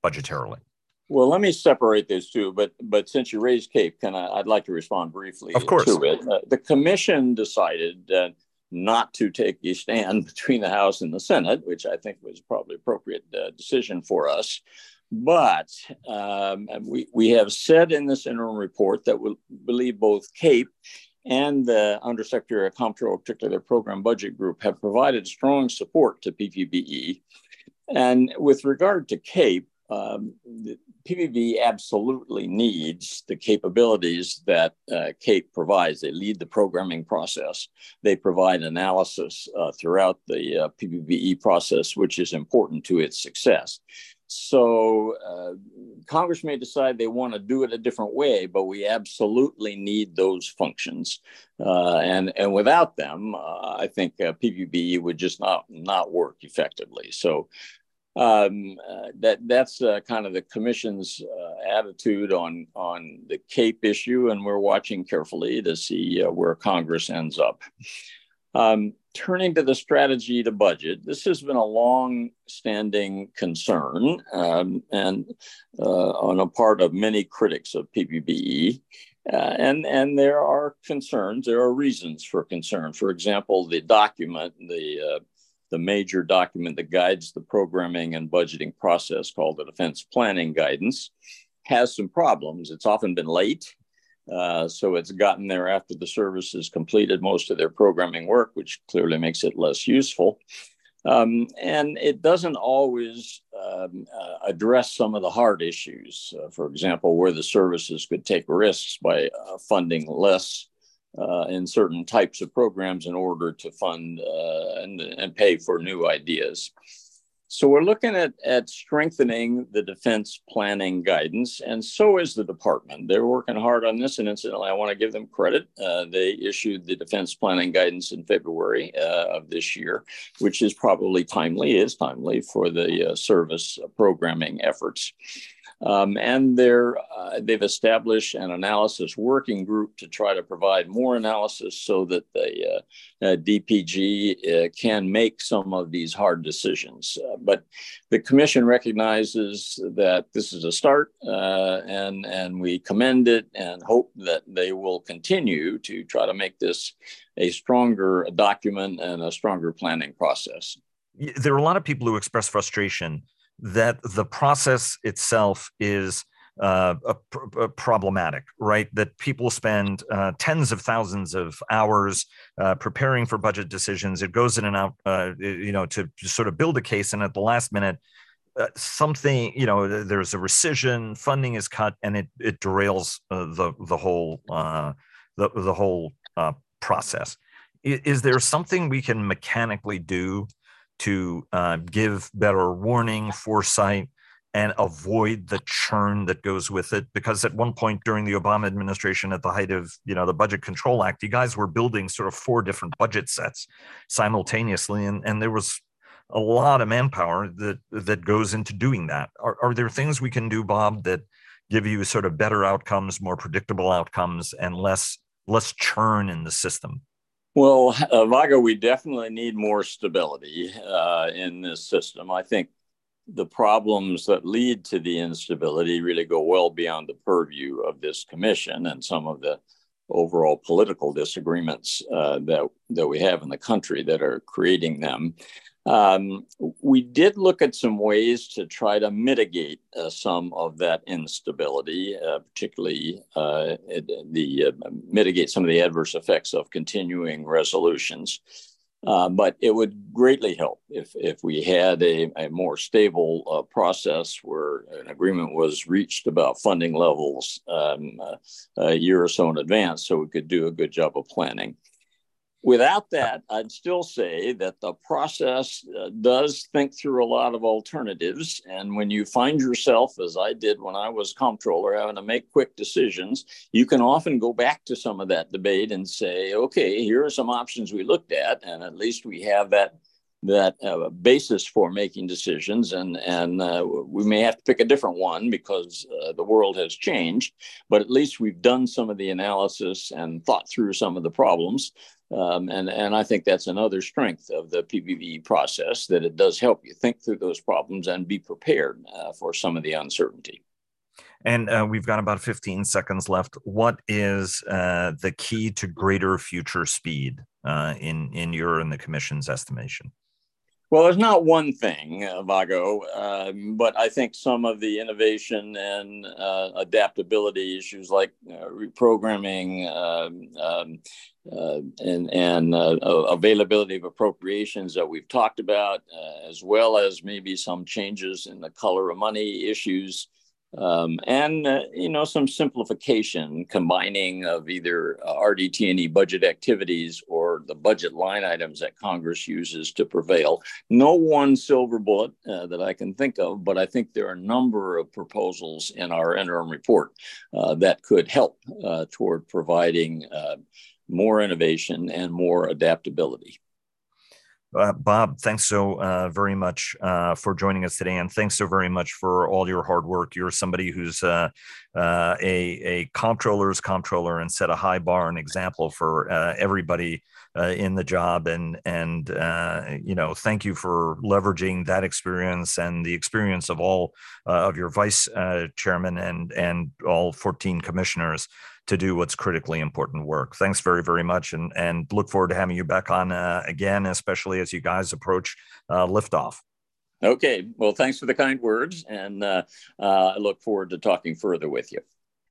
budgetarily 0.03 0.60
well, 1.09 1.27
let 1.27 1.41
me 1.41 1.51
separate 1.51 2.07
those 2.07 2.29
two, 2.29 2.53
but 2.53 2.71
but 2.81 3.09
since 3.09 3.33
you 3.33 3.41
raised 3.41 3.71
CAPE, 3.71 3.99
can 3.99 4.15
I? 4.15 4.27
I'd 4.27 4.47
like 4.47 4.65
to 4.65 4.71
respond 4.71 5.11
briefly. 5.11 5.53
Of 5.55 5.65
course. 5.65 5.85
To 5.85 6.03
it. 6.03 6.25
Uh, 6.27 6.39
the 6.47 6.57
commission 6.57 7.33
decided 7.33 8.09
uh, 8.11 8.29
not 8.71 9.13
to 9.15 9.31
take 9.31 9.57
a 9.63 9.73
stand 9.73 10.25
between 10.33 10.61
the 10.61 10.69
House 10.69 11.01
and 11.01 11.11
the 11.11 11.19
Senate, 11.19 11.65
which 11.65 11.87
I 11.87 11.97
think 11.97 12.19
was 12.21 12.39
probably 12.39 12.75
appropriate 12.75 13.25
uh, 13.33 13.49
decision 13.57 14.03
for 14.03 14.29
us. 14.29 14.61
But 15.11 15.69
um, 16.07 16.67
we 16.81 17.07
we 17.11 17.29
have 17.29 17.51
said 17.51 17.91
in 17.91 18.05
this 18.05 18.27
interim 18.27 18.55
report 18.55 19.05
that 19.05 19.19
we 19.19 19.35
believe 19.65 19.99
both 19.99 20.31
CAPE 20.35 20.69
and 21.25 21.65
the 21.65 21.99
Undersecretary 22.03 22.67
of 22.67 22.75
Comptroller, 22.75 23.17
particularly 23.17 23.53
their 23.53 23.61
program 23.61 24.03
budget 24.03 24.37
group, 24.37 24.61
have 24.61 24.79
provided 24.79 25.27
strong 25.27 25.69
support 25.69 26.21
to 26.21 26.31
PPBE. 26.31 27.21
And 27.93 28.31
with 28.37 28.63
regard 28.65 29.09
to 29.09 29.17
CAPE, 29.17 29.65
um, 29.89 30.34
PPB 31.08 31.62
absolutely 31.63 32.48
needs 32.48 33.24
the 33.27 33.36
capabilities 33.36 34.43
that 34.46 34.75
uh, 34.91 35.13
CAPE 35.19 35.51
provides. 35.53 36.01
They 36.01 36.12
lead 36.12 36.39
the 36.39 36.46
programming 36.46 37.05
process. 37.05 37.67
They 38.03 38.15
provide 38.15 38.62
analysis 38.62 39.48
uh, 39.58 39.72
throughout 39.72 40.19
the 40.27 40.65
uh, 40.65 40.69
PPBE 40.81 41.41
process, 41.41 41.96
which 41.96 42.19
is 42.19 42.34
important 42.34 42.84
to 42.86 43.00
its 43.00 43.22
success. 43.22 43.79
So 44.31 45.15
uh, 45.25 45.53
Congress 46.05 46.43
may 46.43 46.55
decide 46.55 47.00
they 47.00 47.08
want 47.08 47.34
to 47.34 47.39
do 47.39 47.63
it 47.63 47.74
a 47.74 47.79
different 47.79 48.13
way, 48.13 48.46
but 48.46 48.65
we 48.65 48.86
absolutely 48.86 49.75
need 49.75 50.15
those 50.15 50.48
functions. 50.48 51.19
Uh, 51.60 51.98
and, 51.98 52.31
and 52.38 52.53
without 52.53 52.96
them, 52.96 53.34
uh, 53.34 53.77
I 53.77 53.88
think 53.88 54.13
uh, 54.22 54.34
PPBE 54.34 55.01
would 55.01 55.17
just 55.17 55.39
not, 55.39 55.65
not 55.67 56.12
work 56.12 56.38
effectively. 56.41 57.10
So 57.12 57.50
um, 58.15 58.77
uh, 58.89 59.07
that 59.19 59.39
that's 59.47 59.81
uh, 59.81 59.99
kind 60.07 60.25
of 60.25 60.33
the 60.33 60.41
commission's 60.41 61.21
uh, 61.21 61.77
attitude 61.77 62.33
on 62.33 62.67
on 62.75 63.19
the 63.27 63.39
CAPE 63.49 63.83
issue, 63.83 64.29
and 64.29 64.43
we're 64.43 64.57
watching 64.59 65.03
carefully 65.05 65.61
to 65.61 65.75
see 65.75 66.23
uh, 66.23 66.31
where 66.31 66.55
Congress 66.55 67.09
ends 67.09 67.39
up. 67.39 67.61
Um, 68.55 68.93
turning 69.13 69.53
to 69.55 69.63
the 69.63 69.75
strategy 69.75 70.43
to 70.43 70.51
budget, 70.51 71.05
this 71.05 71.23
has 71.25 71.41
been 71.41 71.55
a 71.55 71.63
long 71.63 72.31
standing 72.47 73.29
concern 73.35 74.23
um, 74.33 74.83
and 74.91 75.25
uh, 75.79 76.09
on 76.11 76.39
a 76.39 76.47
part 76.47 76.81
of 76.81 76.93
many 76.93 77.23
critics 77.23 77.75
of 77.75 77.87
PPBE. 77.95 78.81
Uh, 79.31 79.35
and, 79.35 79.85
and 79.85 80.17
there 80.17 80.39
are 80.39 80.75
concerns, 80.85 81.45
there 81.45 81.61
are 81.61 81.73
reasons 81.73 82.23
for 82.23 82.43
concern. 82.43 82.93
For 82.93 83.11
example, 83.11 83.67
the 83.67 83.81
document, 83.81 84.55
the, 84.57 84.99
uh, 85.01 85.19
the 85.71 85.79
major 85.79 86.23
document 86.23 86.75
that 86.77 86.91
guides 86.91 87.31
the 87.31 87.41
programming 87.41 88.15
and 88.15 88.31
budgeting 88.31 88.75
process 88.77 89.31
called 89.31 89.57
the 89.57 89.65
Defense 89.65 90.03
Planning 90.03 90.53
Guidance, 90.53 91.11
has 91.63 91.95
some 91.95 92.09
problems. 92.09 92.71
It's 92.71 92.85
often 92.85 93.13
been 93.13 93.27
late. 93.27 93.75
Uh, 94.31 94.67
so 94.67 94.95
it's 94.95 95.11
gotten 95.11 95.47
there 95.47 95.67
after 95.67 95.95
the 95.95 96.07
service 96.07 96.51
has 96.51 96.69
completed 96.69 97.21
most 97.21 97.49
of 97.49 97.57
their 97.57 97.69
programming 97.69 98.27
work, 98.27 98.51
which 98.53 98.79
clearly 98.88 99.17
makes 99.17 99.43
it 99.43 99.57
less 99.57 99.88
useful. 99.88 100.39
Um, 101.05 101.47
and 101.61 101.97
it 101.97 102.21
doesn't 102.21 102.57
always 102.57 103.41
um, 103.57 104.05
uh, 104.13 104.47
address 104.47 104.95
some 104.95 105.15
of 105.15 105.21
the 105.21 105.29
hard 105.29 105.61
issues. 105.61 106.33
Uh, 106.38 106.49
for 106.49 106.67
example, 106.67 107.15
where 107.15 107.31
the 107.31 107.43
services 107.43 108.05
could 108.05 108.25
take 108.25 108.45
risks 108.47 108.97
by 109.01 109.27
uh, 109.27 109.57
funding 109.57 110.07
less 110.07 110.67
uh, 111.17 111.45
in 111.49 111.65
certain 111.65 112.05
types 112.05 112.41
of 112.41 112.53
programs 112.53 113.05
in 113.05 113.15
order 113.15 113.51
to 113.51 113.71
fund 113.71 114.19
uh, 114.19 114.81
and, 114.81 115.01
and 115.01 115.35
pay 115.35 115.57
for 115.57 115.79
new 115.79 116.07
ideas. 116.07 116.71
So 117.51 117.67
we're 117.67 117.81
looking 117.81 118.15
at, 118.15 118.33
at 118.45 118.69
strengthening 118.69 119.65
the 119.71 119.81
defense 119.81 120.39
planning 120.47 121.01
guidance, 121.01 121.61
and 121.61 121.83
so 121.83 122.19
is 122.19 122.35
the 122.35 122.43
department. 122.43 123.07
They're 123.07 123.25
working 123.25 123.55
hard 123.55 123.85
on 123.85 123.97
this, 123.97 124.19
and 124.19 124.29
incidentally, 124.29 124.69
I 124.69 124.73
want 124.73 124.89
to 124.89 124.95
give 124.95 125.11
them 125.11 125.25
credit. 125.25 125.67
Uh, 125.83 126.05
they 126.05 126.33
issued 126.33 126.85
the 126.85 126.95
defense 126.95 127.33
planning 127.33 127.71
guidance 127.71 128.11
in 128.11 128.23
February 128.23 128.95
uh, 128.95 129.35
of 129.35 129.49
this 129.49 129.75
year, 129.75 130.03
which 130.37 130.61
is 130.61 130.75
probably 130.75 131.23
timely, 131.23 131.75
is 131.75 131.95
timely 131.95 132.41
for 132.41 132.69
the 132.69 133.13
uh, 133.13 133.15
service 133.15 133.79
programming 133.97 134.63
efforts. 134.63 135.11
Um, 135.81 136.17
and 136.17 136.57
they're, 136.57 136.98
uh, 136.98 137.39
they've 137.41 137.62
established 137.62 138.36
an 138.36 138.51
analysis 138.51 139.15
working 139.15 139.63
group 139.63 139.95
to 139.98 140.07
try 140.07 140.33
to 140.33 140.43
provide 140.43 140.89
more 140.89 141.15
analysis 141.15 141.79
so 141.79 142.03
that 142.05 142.25
the 142.33 142.67
uh, 142.67 143.25
uh, 143.25 143.36
DPG 143.38 144.65
uh, 144.65 144.69
can 144.77 145.09
make 145.09 145.41
some 145.41 145.74
of 145.74 145.89
these 145.89 146.13
hard 146.13 146.43
decisions. 146.43 147.17
Uh, 147.24 147.38
but 147.39 147.63
the 148.09 148.19
commission 148.19 148.65
recognizes 148.65 149.79
that 149.95 150.25
this 150.33 150.51
is 150.51 150.65
a 150.65 150.71
start, 150.71 151.13
uh, 151.25 151.81
and, 151.88 152.25
and 152.25 152.59
we 152.59 152.79
commend 152.79 153.29
it 153.29 153.48
and 153.55 153.81
hope 153.83 154.12
that 154.17 154.43
they 154.48 154.74
will 154.74 155.00
continue 155.00 155.79
to 155.79 156.03
try 156.03 156.25
to 156.25 156.33
make 156.33 156.59
this 156.59 156.93
a 157.38 157.51
stronger 157.51 158.27
document 158.36 159.00
and 159.00 159.24
a 159.24 159.31
stronger 159.31 159.71
planning 159.71 160.13
process. 160.13 160.77
There 161.38 161.53
are 161.53 161.57
a 161.57 161.63
lot 161.63 161.77
of 161.77 161.86
people 161.86 162.07
who 162.07 162.17
express 162.17 162.50
frustration 162.50 163.24
that 163.61 163.99
the 164.03 164.25
process 164.25 164.97
itself 165.03 165.69
is 165.79 166.25
uh, 166.59 166.95
a, 167.05 167.15
a 167.61 167.69
problematic, 167.69 168.43
right? 168.59 168.93
That 168.93 169.17
people 169.17 169.49
spend 169.49 170.03
uh, 170.11 170.33
tens 170.37 170.71
of 170.71 170.81
thousands 170.81 171.33
of 171.33 171.57
hours 171.71 172.25
uh, 172.59 172.75
preparing 172.75 173.25
for 173.25 173.37
budget 173.37 173.69
decisions. 173.69 174.21
It 174.21 174.33
goes 174.33 174.57
in 174.57 174.65
and 174.65 174.75
out, 174.75 174.95
uh, 175.05 175.31
you 175.39 175.71
know, 175.71 175.85
to, 175.85 176.09
to, 176.19 176.27
sort 176.27 176.49
of 176.49 176.57
build 176.57 176.77
a 176.77 176.81
case, 176.81 177.13
and 177.13 177.23
at 177.23 177.33
the 177.33 177.39
last 177.39 177.71
minute, 177.71 177.97
uh, 178.59 178.67
something, 178.75 179.53
you 179.55 179.65
know, 179.65 180.03
there's 180.03 180.33
a 180.33 180.37
rescission, 180.37 181.17
funding 181.17 181.53
is 181.53 181.69
cut, 181.69 181.95
and 182.03 182.17
it 182.17 182.27
it 182.39 182.59
derails 182.59 183.21
uh, 183.31 183.45
the 183.45 183.71
the 183.87 183.97
whole 183.97 184.41
the 184.49 185.49
the 185.55 185.73
whole 185.73 186.13
process. 186.81 187.37
Is, 187.83 187.99
is 188.03 188.21
there 188.21 188.39
something 188.39 188.89
we 188.89 189.01
can 189.01 189.25
mechanically 189.25 189.99
do 189.99 190.47
to 191.00 191.48
uh, 191.51 191.77
give 191.77 192.29
better 192.34 192.74
warning, 192.74 193.32
foresight, 193.32 194.10
and 194.53 194.74
avoid 194.77 195.48
the 195.48 195.60
churn 195.65 196.25
that 196.25 196.41
goes 196.41 196.72
with 196.72 196.94
it. 196.94 197.06
Because 197.13 197.46
at 197.46 197.53
one 197.53 197.74
point 197.74 198.01
during 198.03 198.25
the 198.25 198.34
Obama 198.34 198.68
administration, 198.68 199.32
at 199.32 199.41
the 199.41 199.51
height 199.51 199.72
of 199.72 199.91
you 200.06 200.15
know 200.15 200.25
the 200.25 200.34
Budget 200.34 200.62
Control 200.62 201.03
Act, 201.03 201.24
you 201.24 201.29
guys 201.29 201.56
were 201.56 201.68
building 201.68 202.10
sort 202.10 202.27
of 202.27 202.34
four 202.34 202.62
different 202.62 202.98
budget 202.98 203.29
sets 203.29 203.68
simultaneously, 204.08 205.06
and 205.06 205.24
and 205.25 205.41
there 205.41 205.51
was 205.51 205.79
a 206.32 206.39
lot 206.39 206.82
of 206.82 206.88
manpower 206.88 207.48
that 207.48 207.79
that 207.92 208.25
goes 208.25 208.53
into 208.53 208.74
doing 208.74 209.07
that. 209.07 209.29
Are, 209.40 209.57
are 209.62 209.74
there 209.74 209.90
things 209.90 210.22
we 210.22 210.29
can 210.29 210.50
do, 210.50 210.64
Bob, 210.64 211.03
that 211.03 211.22
give 211.70 211.85
you 211.85 212.03
sort 212.03 212.25
of 212.25 212.38
better 212.38 212.66
outcomes, 212.66 213.22
more 213.22 213.38
predictable 213.38 213.92
outcomes, 213.92 214.53
and 214.53 214.75
less 214.75 215.18
less 215.48 215.74
churn 215.74 216.29
in 216.29 216.44
the 216.44 216.51
system? 216.51 217.01
Well, 217.59 217.93
uh, 218.09 218.25
Vago, 218.25 218.57
we 218.57 218.75
definitely 218.75 219.31
need 219.31 219.53
more 219.53 219.83
stability 219.83 220.72
uh, 220.74 221.29
in 221.35 221.59
this 221.59 221.85
system. 221.85 222.31
I 222.31 222.41
think 222.41 222.69
the 223.27 223.45
problems 223.45 224.25
that 224.27 224.45
lead 224.45 224.85
to 224.85 225.00
the 225.00 225.19
instability 225.19 226.00
really 226.00 226.24
go 226.24 226.41
well 226.41 226.69
beyond 226.69 227.09
the 227.09 227.15
purview 227.25 227.81
of 227.81 228.00
this 228.00 228.24
commission 228.24 228.85
and 228.85 229.03
some 229.03 229.27
of 229.27 229.41
the 229.41 229.59
overall 230.09 230.55
political 230.55 231.11
disagreements 231.11 232.01
uh, 232.13 232.39
that 232.43 232.65
that 232.91 233.09
we 233.09 233.19
have 233.19 233.43
in 233.43 233.50
the 233.50 233.57
country 233.57 234.03
that 234.03 234.22
are 234.22 234.39
creating 234.45 235.01
them. 235.01 235.35
Um, 235.89 236.45
we 236.81 237.01
did 237.01 237.35
look 237.35 237.63
at 237.63 237.73
some 237.73 237.97
ways 237.97 238.47
to 238.49 238.67
try 238.67 238.99
to 238.99 239.09
mitigate 239.09 239.81
uh, 239.97 240.11
some 240.11 240.53
of 240.53 240.77
that 240.77 241.01
instability, 241.07 242.15
uh, 242.15 242.39
particularly 242.53 243.23
uh, 243.35 243.75
the 244.31 244.65
uh, 244.67 244.89
mitigate 245.07 245.49
some 245.49 245.63
of 245.63 245.69
the 245.69 245.79
adverse 245.79 246.13
effects 246.13 246.53
of 246.53 246.69
continuing 246.69 247.43
resolutions. 247.43 248.39
Uh, 249.07 249.29
but 249.29 249.55
it 249.61 249.73
would 249.73 250.13
greatly 250.13 250.53
help 250.55 250.81
if, 250.89 251.15
if 251.15 251.41
we 251.41 251.63
had 251.63 252.03
a, 252.03 252.29
a 252.35 252.49
more 252.49 252.75
stable 252.77 253.43
uh, 253.49 253.61
process 253.61 254.41
where 254.43 254.83
an 254.99 255.07
agreement 255.07 255.55
was 255.55 255.87
reached 255.87 256.27
about 256.27 256.61
funding 256.61 256.93
levels 256.93 257.61
um, 257.69 258.19
a 258.77 258.93
year 258.93 259.23
or 259.23 259.29
so 259.29 259.49
in 259.49 259.57
advance 259.57 260.05
so 260.05 260.17
we 260.17 260.27
could 260.27 260.49
do 260.49 260.67
a 260.67 260.71
good 260.71 260.91
job 260.91 261.13
of 261.15 261.25
planning. 261.29 261.75
Without 262.61 263.09
that, 263.11 263.41
I'd 263.50 263.72
still 263.72 264.03
say 264.03 264.51
that 264.53 264.81
the 264.81 264.93
process 265.05 265.85
uh, 265.98 266.09
does 266.19 266.67
think 266.74 266.93
through 266.93 267.24
a 267.24 267.25
lot 267.25 267.55
of 267.55 267.63
alternatives. 267.63 268.61
And 268.69 268.98
when 268.98 269.09
you 269.09 269.24
find 269.24 269.61
yourself, 269.61 270.19
as 270.19 270.35
I 270.35 270.51
did 270.51 270.81
when 270.81 270.95
I 270.95 271.07
was 271.07 271.31
comptroller, 271.31 271.98
having 271.98 272.17
to 272.17 272.22
make 272.22 272.51
quick 272.51 272.75
decisions, 272.75 273.45
you 273.72 273.85
can 273.85 274.01
often 274.01 274.39
go 274.39 274.51
back 274.51 274.83
to 274.85 274.95
some 274.95 275.22
of 275.22 275.29
that 275.29 275.53
debate 275.53 275.93
and 275.93 276.07
say, 276.07 276.53
okay, 276.53 277.01
here 277.01 277.24
are 277.24 277.29
some 277.29 277.50
options 277.50 277.93
we 277.93 278.03
looked 278.03 278.33
at. 278.33 278.61
And 278.63 278.83
at 278.83 278.98
least 278.98 279.25
we 279.25 279.41
have 279.43 279.69
that 279.69 279.95
that 280.43 280.75
uh, 280.83 281.09
basis 281.09 281.65
for 281.65 281.91
making 281.91 282.25
decisions 282.25 282.93
and 282.93 283.17
and 283.17 283.61
uh, 283.61 283.85
we 283.85 284.23
may 284.23 284.39
have 284.39 284.55
to 284.55 284.63
pick 284.63 284.79
a 284.79 284.85
different 284.85 285.17
one 285.17 285.49
because 285.49 286.05
uh, 286.23 286.31
the 286.33 286.43
world 286.43 286.77
has 286.77 286.93
changed 286.93 287.53
but 287.89 288.01
at 288.01 288.09
least 288.09 288.39
we've 288.39 288.61
done 288.61 288.87
some 288.87 289.09
of 289.09 289.17
the 289.17 289.31
analysis 289.31 290.11
and 290.15 290.45
thought 290.45 290.69
through 290.69 290.93
some 290.93 291.17
of 291.17 291.23
the 291.23 291.31
problems 291.31 291.91
um, 292.31 292.69
and, 292.69 292.89
and 292.89 293.15
I 293.15 293.23
think 293.23 293.43
that's 293.43 293.67
another 293.67 294.01
strength 294.01 294.49
of 294.51 294.69
the 294.69 294.83
PPBE 294.83 295.43
process 295.45 296.05
that 296.07 296.23
it 296.23 296.35
does 296.35 296.59
help 296.59 296.85
you 296.85 296.93
think 296.93 297.23
through 297.23 297.37
those 297.37 297.59
problems 297.59 298.07
and 298.07 298.27
be 298.27 298.37
prepared 298.37 299.03
uh, 299.13 299.33
for 299.33 299.51
some 299.53 299.75
of 299.75 299.83
the 299.83 299.93
uncertainty. 299.93 300.63
And 301.45 301.69
uh, 301.69 301.87
we've 301.89 302.05
got 302.05 302.19
about 302.19 302.39
15 302.39 302.85
seconds 302.85 303.29
left. 303.29 303.55
What 303.63 304.01
is 304.07 304.63
uh, 304.69 305.13
the 305.21 305.31
key 305.31 305.71
to 305.71 305.87
greater 305.87 306.37
future 306.37 306.85
speed 306.85 307.39
uh, 307.63 307.95
in, 307.99 308.31
in 308.33 308.53
your 308.53 308.79
and 308.79 308.91
the 308.91 308.97
Commission's 308.97 309.49
estimation? 309.49 310.11
Well, 310.91 311.03
there's 311.03 311.17
not 311.17 311.45
one 311.45 311.71
thing, 311.71 312.25
uh, 312.25 312.41
Vago, 312.41 313.03
um, 313.13 313.77
but 313.77 313.95
I 313.95 314.09
think 314.09 314.33
some 314.33 314.65
of 314.65 314.79
the 314.79 314.99
innovation 314.99 315.75
and 315.77 316.25
uh, 316.25 316.71
adaptability 316.77 317.77
issues 317.77 318.09
like 318.09 318.31
uh, 318.49 318.65
reprogramming 318.65 319.87
um, 319.87 320.49
um, 320.57 320.99
uh, 321.51 321.81
and, 321.99 322.33
and 322.33 322.73
uh, 322.73 322.97
availability 323.29 323.97
of 323.97 324.03
appropriations 324.03 324.95
that 324.95 325.07
we've 325.07 325.27
talked 325.27 325.59
about, 325.59 326.01
uh, 326.11 326.49
as 326.49 326.63
well 326.63 326.97
as 326.97 327.23
maybe 327.23 327.55
some 327.55 327.85
changes 327.85 328.47
in 328.47 328.59
the 328.59 328.71
color 328.71 329.11
of 329.11 329.17
money 329.17 329.69
issues 329.69 330.27
um, 330.77 331.20
and 331.25 331.66
uh, 331.66 331.82
you 331.94 332.10
know 332.10 332.25
some 332.25 332.48
simplification 332.48 333.66
combining 333.66 334.46
of 334.46 334.70
either 334.70 335.20
uh, 335.25 335.34
RDT&E 335.36 336.08
budget 336.08 336.44
activities 336.44 337.24
or 337.27 337.64
the 337.68 337.75
budget 337.75 338.14
line 338.14 338.44
items 338.44 338.79
that 338.79 338.98
Congress 338.98 339.48
uses 339.48 339.92
to 339.94 340.05
prevail. 340.05 340.62
No 340.90 341.14
one 341.14 341.55
silver 341.55 342.00
bullet 342.00 342.32
uh, 342.48 342.68
that 342.68 342.82
I 342.82 342.94
can 342.94 343.14
think 343.14 343.40
of, 343.40 343.64
but 343.64 343.77
I 343.77 343.86
think 343.86 344.14
there 344.14 344.27
are 344.27 344.34
a 344.34 344.40
number 344.40 344.98
of 344.98 345.12
proposals 345.12 345.92
in 345.96 346.12
our 346.12 346.36
interim 346.36 346.70
report 346.70 347.14
uh, 347.53 347.75
that 347.75 348.03
could 348.03 348.27
help 348.27 348.60
uh, 348.84 349.05
toward 349.12 349.48
providing 349.48 350.25
more 351.12 351.42
innovation 351.42 352.12
and 352.12 352.32
more 352.32 352.68
adaptability. 352.68 353.60
Uh, 354.75 354.94
Bob, 354.94 355.40
thanks 355.40 355.66
so 355.66 356.00
uh, 356.00 356.29
very 356.29 356.53
much 356.53 356.96
uh, 357.01 357.34
for 357.34 357.55
joining 357.55 357.86
us 357.86 357.98
today, 357.98 358.18
and 358.18 358.32
thanks 358.32 358.55
so 358.55 358.68
very 358.68 358.88
much 358.90 359.14
for 359.14 359.50
all 359.50 359.68
your 359.68 359.84
hard 359.84 360.05
work. 360.05 360.36
You're 360.36 360.51
somebody 360.51 360.92
who's 360.92 361.24
uh, 361.24 361.50
uh, 361.96 362.36
a 362.40 362.53
a 362.84 363.05
comptroller's 363.16 363.82
comptroller 363.82 364.40
and 364.40 364.51
set 364.51 364.70
a 364.70 364.75
high 364.75 365.00
bar, 365.00 365.27
and 365.27 365.40
example 365.40 365.90
for 365.90 366.32
uh, 366.32 366.53
everybody 366.60 367.24
in 367.55 367.96
the 367.96 368.03
job. 368.03 368.46
And 368.46 368.79
and 368.86 369.27
you 370.05 370.14
know, 370.14 370.36
thank 370.36 370.66
you 370.66 370.75
for 370.75 371.18
leveraging 371.24 371.88
that 371.88 372.03
experience 372.03 372.77
and 372.77 373.03
the 373.03 373.16
experience 373.16 373.70
of 373.70 373.79
all 373.79 374.14
of 374.46 374.77
your 374.77 374.90
vice 374.90 375.27
chairman 375.77 376.20
and 376.20 376.51
and 376.51 376.92
all 377.08 377.34
14 377.34 377.82
commissioners 377.82 378.48
to 378.89 378.97
do 378.97 379.15
what's 379.15 379.35
critically 379.35 379.79
important 379.79 380.25
work. 380.25 380.55
Thanks 380.55 380.81
very, 380.81 381.03
very 381.03 381.23
much, 381.23 381.53
and 381.53 381.71
and 381.75 382.11
look 382.11 382.29
forward 382.29 382.49
to 382.49 382.55
having 382.55 382.75
you 382.75 382.83
back 382.83 383.09
on 383.09 383.31
uh, 383.31 383.63
again, 383.65 384.05
especially 384.05 384.59
as 384.59 384.73
you 384.73 384.81
guys 384.81 385.13
approach 385.13 385.55
uh, 385.89 386.05
liftoff. 386.05 386.57
Okay, 387.21 387.67
well, 387.77 387.91
thanks 387.91 388.19
for 388.19 388.25
the 388.25 388.33
kind 388.33 388.59
words, 388.61 389.05
and 389.07 389.43
uh, 389.43 389.63
uh 389.99 390.33
I 390.35 390.37
look 390.37 390.61
forward 390.61 390.89
to 390.91 390.97
talking 390.97 391.35
further 391.35 391.69
with 391.69 391.91
you. 391.91 391.99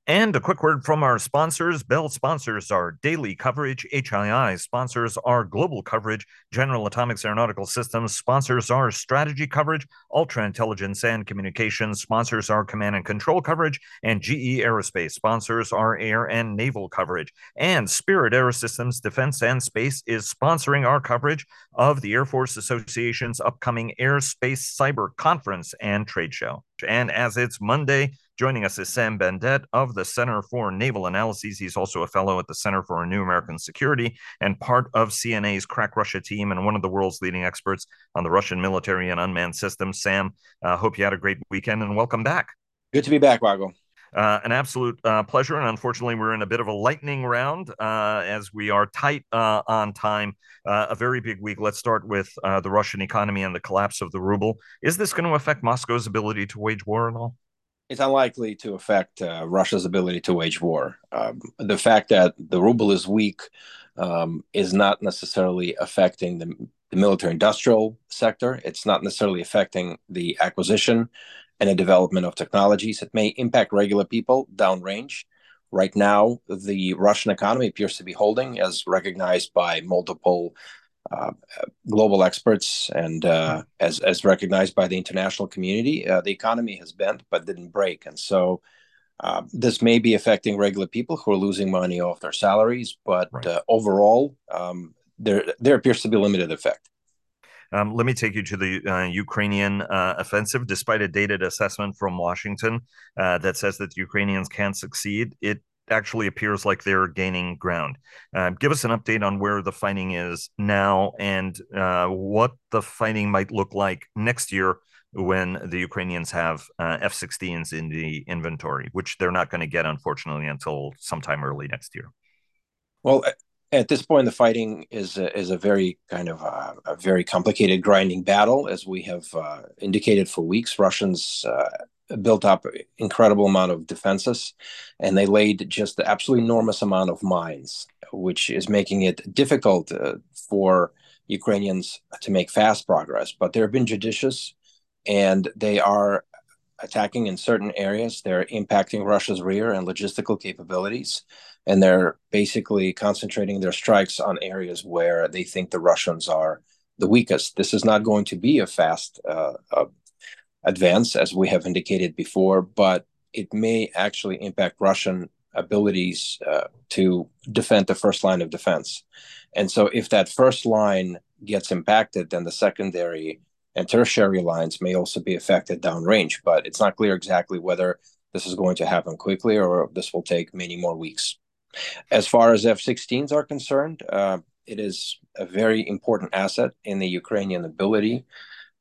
And 0.09 0.35
a 0.35 0.39
quick 0.39 0.63
word 0.63 0.83
from 0.83 1.03
our 1.03 1.19
sponsors. 1.19 1.83
Bell 1.83 2.09
sponsors 2.09 2.71
our 2.71 2.97
daily 3.03 3.35
coverage. 3.35 3.85
HII 3.93 4.59
sponsors 4.59 5.17
our 5.17 5.43
global 5.43 5.83
coverage. 5.83 6.25
General 6.51 6.87
Atomics 6.87 7.23
Aeronautical 7.23 7.67
Systems 7.67 8.17
sponsors 8.17 8.71
our 8.71 8.89
strategy 8.89 9.45
coverage. 9.45 9.85
Ultra 10.11 10.47
Intelligence 10.47 11.03
and 11.03 11.27
Communications 11.27 12.01
sponsors 12.01 12.49
our 12.49 12.65
command 12.65 12.95
and 12.95 13.05
control 13.05 13.39
coverage. 13.39 13.79
And 14.01 14.19
GE 14.19 14.63
Aerospace 14.65 15.11
sponsors 15.11 15.71
our 15.71 15.95
air 15.95 16.25
and 16.25 16.55
naval 16.55 16.89
coverage. 16.89 17.31
And 17.55 17.87
Spirit 17.87 18.33
Aerosystems 18.33 18.99
Defense 18.99 19.43
and 19.43 19.61
Space 19.61 20.01
is 20.07 20.33
sponsoring 20.33 20.87
our 20.87 20.99
coverage 20.99 21.45
of 21.75 22.01
the 22.01 22.13
Air 22.13 22.25
Force 22.25 22.57
Association's 22.57 23.39
upcoming 23.39 23.93
Airspace 23.99 24.75
Cyber 24.75 25.15
Conference 25.17 25.75
and 25.79 26.07
Trade 26.07 26.33
Show. 26.33 26.63
And 26.87 27.11
as 27.11 27.37
it's 27.37 27.61
Monday, 27.61 28.13
Joining 28.39 28.63
us 28.63 28.79
is 28.79 28.87
Sam 28.87 29.19
Bendett 29.19 29.65
of 29.73 29.95
the 29.95 30.05
Center 30.05 30.41
for 30.41 30.71
Naval 30.71 31.07
Analyses. 31.07 31.59
He's 31.59 31.75
also 31.75 32.03
a 32.03 32.07
fellow 32.07 32.39
at 32.39 32.47
the 32.47 32.55
Center 32.55 32.81
for 32.81 33.05
New 33.05 33.21
American 33.21 33.59
Security 33.59 34.17
and 34.39 34.57
part 34.61 34.89
of 34.93 35.09
CNA's 35.09 35.65
Crack 35.65 35.97
Russia 35.97 36.21
team 36.21 36.53
and 36.53 36.65
one 36.65 36.73
of 36.73 36.81
the 36.81 36.87
world's 36.87 37.21
leading 37.21 37.43
experts 37.43 37.85
on 38.15 38.23
the 38.23 38.31
Russian 38.31 38.61
military 38.61 39.09
and 39.09 39.19
unmanned 39.19 39.57
systems. 39.57 40.01
Sam, 40.01 40.31
uh, 40.63 40.77
hope 40.77 40.97
you 40.97 41.03
had 41.03 41.11
a 41.11 41.17
great 41.17 41.39
weekend 41.51 41.83
and 41.83 41.97
welcome 41.97 42.23
back. 42.23 42.53
Good 42.93 43.03
to 43.03 43.09
be 43.09 43.17
back, 43.17 43.41
Vago. 43.41 43.73
Uh, 44.15 44.39
an 44.45 44.53
absolute 44.53 44.97
uh, 45.03 45.23
pleasure. 45.23 45.57
And 45.57 45.67
unfortunately, 45.67 46.15
we're 46.15 46.33
in 46.33 46.41
a 46.41 46.47
bit 46.47 46.61
of 46.61 46.67
a 46.67 46.73
lightning 46.73 47.25
round 47.25 47.69
uh, 47.77 48.23
as 48.25 48.53
we 48.53 48.69
are 48.69 48.85
tight 48.85 49.25
uh, 49.33 49.63
on 49.67 49.91
time. 49.91 50.37
Uh, 50.65 50.85
a 50.89 50.95
very 50.95 51.19
big 51.19 51.41
week. 51.41 51.59
Let's 51.59 51.77
start 51.77 52.07
with 52.07 52.31
uh, 52.45 52.61
the 52.61 52.71
Russian 52.71 53.01
economy 53.01 53.43
and 53.43 53.53
the 53.53 53.59
collapse 53.59 54.01
of 54.01 54.11
the 54.11 54.21
ruble. 54.21 54.59
Is 54.81 54.95
this 54.95 55.11
going 55.11 55.25
to 55.25 55.35
affect 55.35 55.61
Moscow's 55.61 56.07
ability 56.07 56.45
to 56.47 56.59
wage 56.59 56.85
war 56.85 57.09
at 57.09 57.17
all? 57.17 57.35
It's 57.89 57.99
unlikely 57.99 58.55
to 58.55 58.75
affect 58.75 59.21
uh, 59.21 59.45
Russia's 59.47 59.85
ability 59.85 60.21
to 60.21 60.33
wage 60.33 60.61
war. 60.61 60.97
Um, 61.11 61.41
the 61.57 61.77
fact 61.77 62.09
that 62.09 62.35
the 62.37 62.61
ruble 62.61 62.91
is 62.91 63.07
weak 63.07 63.41
um, 63.97 64.43
is 64.53 64.73
not 64.73 65.01
necessarily 65.01 65.75
affecting 65.79 66.37
the, 66.37 66.53
the 66.91 66.97
military 66.97 67.33
industrial 67.33 67.97
sector. 68.07 68.61
It's 68.63 68.85
not 68.85 69.03
necessarily 69.03 69.41
affecting 69.41 69.97
the 70.07 70.37
acquisition 70.39 71.09
and 71.59 71.69
the 71.69 71.75
development 71.75 72.25
of 72.25 72.35
technologies. 72.35 73.01
It 73.01 73.13
may 73.13 73.27
impact 73.29 73.73
regular 73.73 74.05
people 74.05 74.47
downrange. 74.55 75.25
Right 75.71 75.95
now, 75.95 76.39
the 76.47 76.93
Russian 76.93 77.31
economy 77.31 77.67
appears 77.67 77.97
to 77.97 78.03
be 78.03 78.13
holding, 78.13 78.59
as 78.59 78.85
recognized 78.87 79.53
by 79.53 79.81
multiple 79.81 80.55
uh, 81.11 81.31
global 81.89 82.23
experts 82.23 82.89
and 82.93 83.25
uh, 83.25 83.63
as 83.79 83.99
as 83.99 84.25
recognized 84.25 84.75
by 84.75 84.87
the 84.87 84.97
international 84.97 85.47
community, 85.47 86.07
uh, 86.07 86.21
the 86.21 86.31
economy 86.31 86.75
has 86.77 86.91
bent 86.91 87.23
but 87.29 87.45
didn't 87.45 87.69
break, 87.69 88.05
and 88.05 88.17
so 88.17 88.61
uh, 89.21 89.41
this 89.51 89.81
may 89.81 89.99
be 89.99 90.13
affecting 90.13 90.57
regular 90.57 90.87
people 90.87 91.17
who 91.17 91.31
are 91.31 91.37
losing 91.37 91.69
money 91.69 91.99
off 91.99 92.19
their 92.19 92.31
salaries. 92.31 92.97
But 93.05 93.29
right. 93.31 93.45
Uh, 93.45 93.61
overall, 93.67 94.35
um, 94.51 94.95
there 95.17 95.43
there 95.59 95.75
appears 95.75 96.01
to 96.01 96.07
be 96.07 96.17
limited 96.17 96.51
effect. 96.51 96.89
Um, 97.71 97.93
let 97.93 98.05
me 98.05 98.13
take 98.13 98.33
you 98.33 98.43
to 98.43 98.57
the 98.57 98.81
uh, 98.87 99.03
Ukrainian 99.03 99.81
uh, 99.81 100.15
offensive. 100.17 100.65
Despite 100.65 101.01
a 101.01 101.07
dated 101.07 101.43
assessment 101.43 101.95
from 101.97 102.17
Washington 102.17 102.81
uh, 103.17 103.37
that 103.39 103.57
says 103.57 103.77
that 103.77 103.91
the 103.91 104.01
Ukrainians 104.01 104.49
can't 104.49 104.75
succeed, 104.75 105.35
it 105.41 105.61
actually 105.91 106.27
appears 106.27 106.65
like 106.65 106.83
they're 106.83 107.07
gaining 107.07 107.57
ground. 107.57 107.97
Uh, 108.35 108.51
give 108.51 108.71
us 108.71 108.83
an 108.83 108.91
update 108.91 109.23
on 109.25 109.39
where 109.39 109.61
the 109.61 109.71
fighting 109.71 110.11
is 110.11 110.49
now 110.57 111.13
and 111.19 111.59
uh, 111.75 112.07
what 112.07 112.51
the 112.71 112.81
fighting 112.81 113.29
might 113.31 113.51
look 113.51 113.73
like 113.73 114.05
next 114.15 114.51
year 114.51 114.77
when 115.11 115.59
the 115.65 115.79
Ukrainians 115.79 116.31
have 116.31 116.63
uh, 116.77 116.97
F 117.01 117.13
16s 117.13 117.73
in 117.73 117.89
the 117.89 118.23
inventory, 118.27 118.89
which 118.91 119.17
they're 119.17 119.31
not 119.31 119.49
going 119.49 119.61
to 119.61 119.67
get, 119.67 119.85
unfortunately, 119.85 120.47
until 120.47 120.93
sometime 120.99 121.43
early 121.43 121.67
next 121.67 121.95
year. 121.95 122.09
Well, 123.01 123.23
at 123.71 123.87
this 123.87 124.01
point, 124.01 124.25
the 124.25 124.31
fighting 124.31 124.87
is 124.89 125.17
a, 125.17 125.37
is 125.37 125.51
a 125.51 125.57
very 125.57 125.99
kind 126.09 126.29
of 126.29 126.41
a, 126.41 126.45
uh, 126.45 126.73
a 126.87 126.95
very 126.95 127.23
complicated, 127.23 127.81
grinding 127.81 128.23
battle, 128.23 128.67
as 128.67 128.87
we 128.87 129.03
have 129.03 129.27
uh, 129.33 129.61
indicated 129.79 130.27
for 130.27 130.41
weeks. 130.41 130.79
Russians 130.79 131.45
uh, 131.47 131.69
built 132.21 132.45
up 132.45 132.65
incredible 132.97 133.45
amount 133.45 133.71
of 133.71 133.87
defenses 133.87 134.53
and 134.99 135.17
they 135.17 135.25
laid 135.25 135.69
just 135.69 135.97
the 135.97 136.09
absolutely 136.09 136.43
enormous 136.43 136.81
amount 136.81 137.09
of 137.09 137.21
mines 137.21 137.87
which 138.11 138.49
is 138.49 138.67
making 138.67 139.03
it 139.03 139.33
difficult 139.33 139.91
uh, 139.91 140.15
for 140.33 140.91
ukrainians 141.27 142.01
to 142.21 142.31
make 142.31 142.49
fast 142.49 142.87
progress. 142.87 143.31
But 143.31 143.53
they've 143.53 143.71
been 143.71 143.85
judicious 143.85 144.55
and 145.05 145.47
they 145.55 145.79
are 145.79 146.25
attacking 146.81 147.27
in 147.27 147.37
certain 147.37 147.71
areas. 147.75 148.21
They're 148.21 148.45
impacting 148.45 149.05
russia's 149.05 149.41
rear 149.41 149.71
and 149.71 149.87
logistical 149.87 150.41
capabilities 150.41 151.23
and 151.69 151.81
they're 151.81 152.17
basically 152.31 152.91
concentrating 152.91 153.59
their 153.61 153.71
strikes 153.81 154.19
on 154.19 154.37
areas 154.41 154.83
where 154.83 155.27
they 155.27 155.43
think 155.43 155.69
the 155.69 155.85
russians 155.91 156.27
are 156.27 156.61
the 156.97 157.07
weakest 157.15 157.55
this 157.55 157.73
is 157.73 157.85
not 157.85 158.03
going 158.03 158.25
to 158.25 158.35
be 158.35 158.59
a 158.59 158.67
fast 158.67 159.21
uh, 159.27 159.53
advance, 160.63 161.15
as 161.15 161.33
we 161.33 161.47
have 161.49 161.65
indicated 161.65 162.15
before, 162.15 162.61
but 162.61 163.05
it 163.33 163.53
may 163.53 163.91
actually 163.95 164.41
impact 164.41 164.77
Russian 164.79 165.29
abilities 165.53 166.39
uh, 166.45 166.67
to 166.89 167.27
defend 167.51 167.87
the 167.87 167.95
first 167.95 168.23
line 168.23 168.41
of 168.41 168.49
defense. 168.49 169.03
And 169.55 169.71
so, 169.71 169.87
if 169.87 170.09
that 170.09 170.29
first 170.29 170.65
line 170.65 171.19
gets 171.45 171.71
impacted, 171.71 172.29
then 172.29 172.43
the 172.43 172.51
secondary 172.51 173.41
and 173.75 173.87
tertiary 173.87 174.41
lines 174.41 174.81
may 174.81 174.95
also 174.95 175.19
be 175.19 175.35
affected 175.35 175.81
downrange. 175.81 176.41
But 176.43 176.65
it's 176.67 176.79
not 176.79 176.95
clear 176.95 177.15
exactly 177.15 177.59
whether 177.59 177.99
this 178.33 178.45
is 178.45 178.55
going 178.55 178.75
to 178.77 178.85
happen 178.85 179.17
quickly 179.17 179.57
or 179.57 179.89
this 179.93 180.13
will 180.13 180.21
take 180.21 180.53
many 180.53 180.77
more 180.77 180.95
weeks. 180.95 181.38
As 182.11 182.27
far 182.27 182.53
as 182.53 182.65
F 182.65 182.79
16s 182.79 183.31
are 183.31 183.43
concerned, 183.43 184.03
uh, 184.09 184.39
it 184.65 184.79
is 184.79 185.19
a 185.35 185.45
very 185.45 185.87
important 185.87 186.33
asset 186.33 186.71
in 186.83 186.99
the 186.99 187.07
Ukrainian 187.07 187.65
ability 187.65 188.25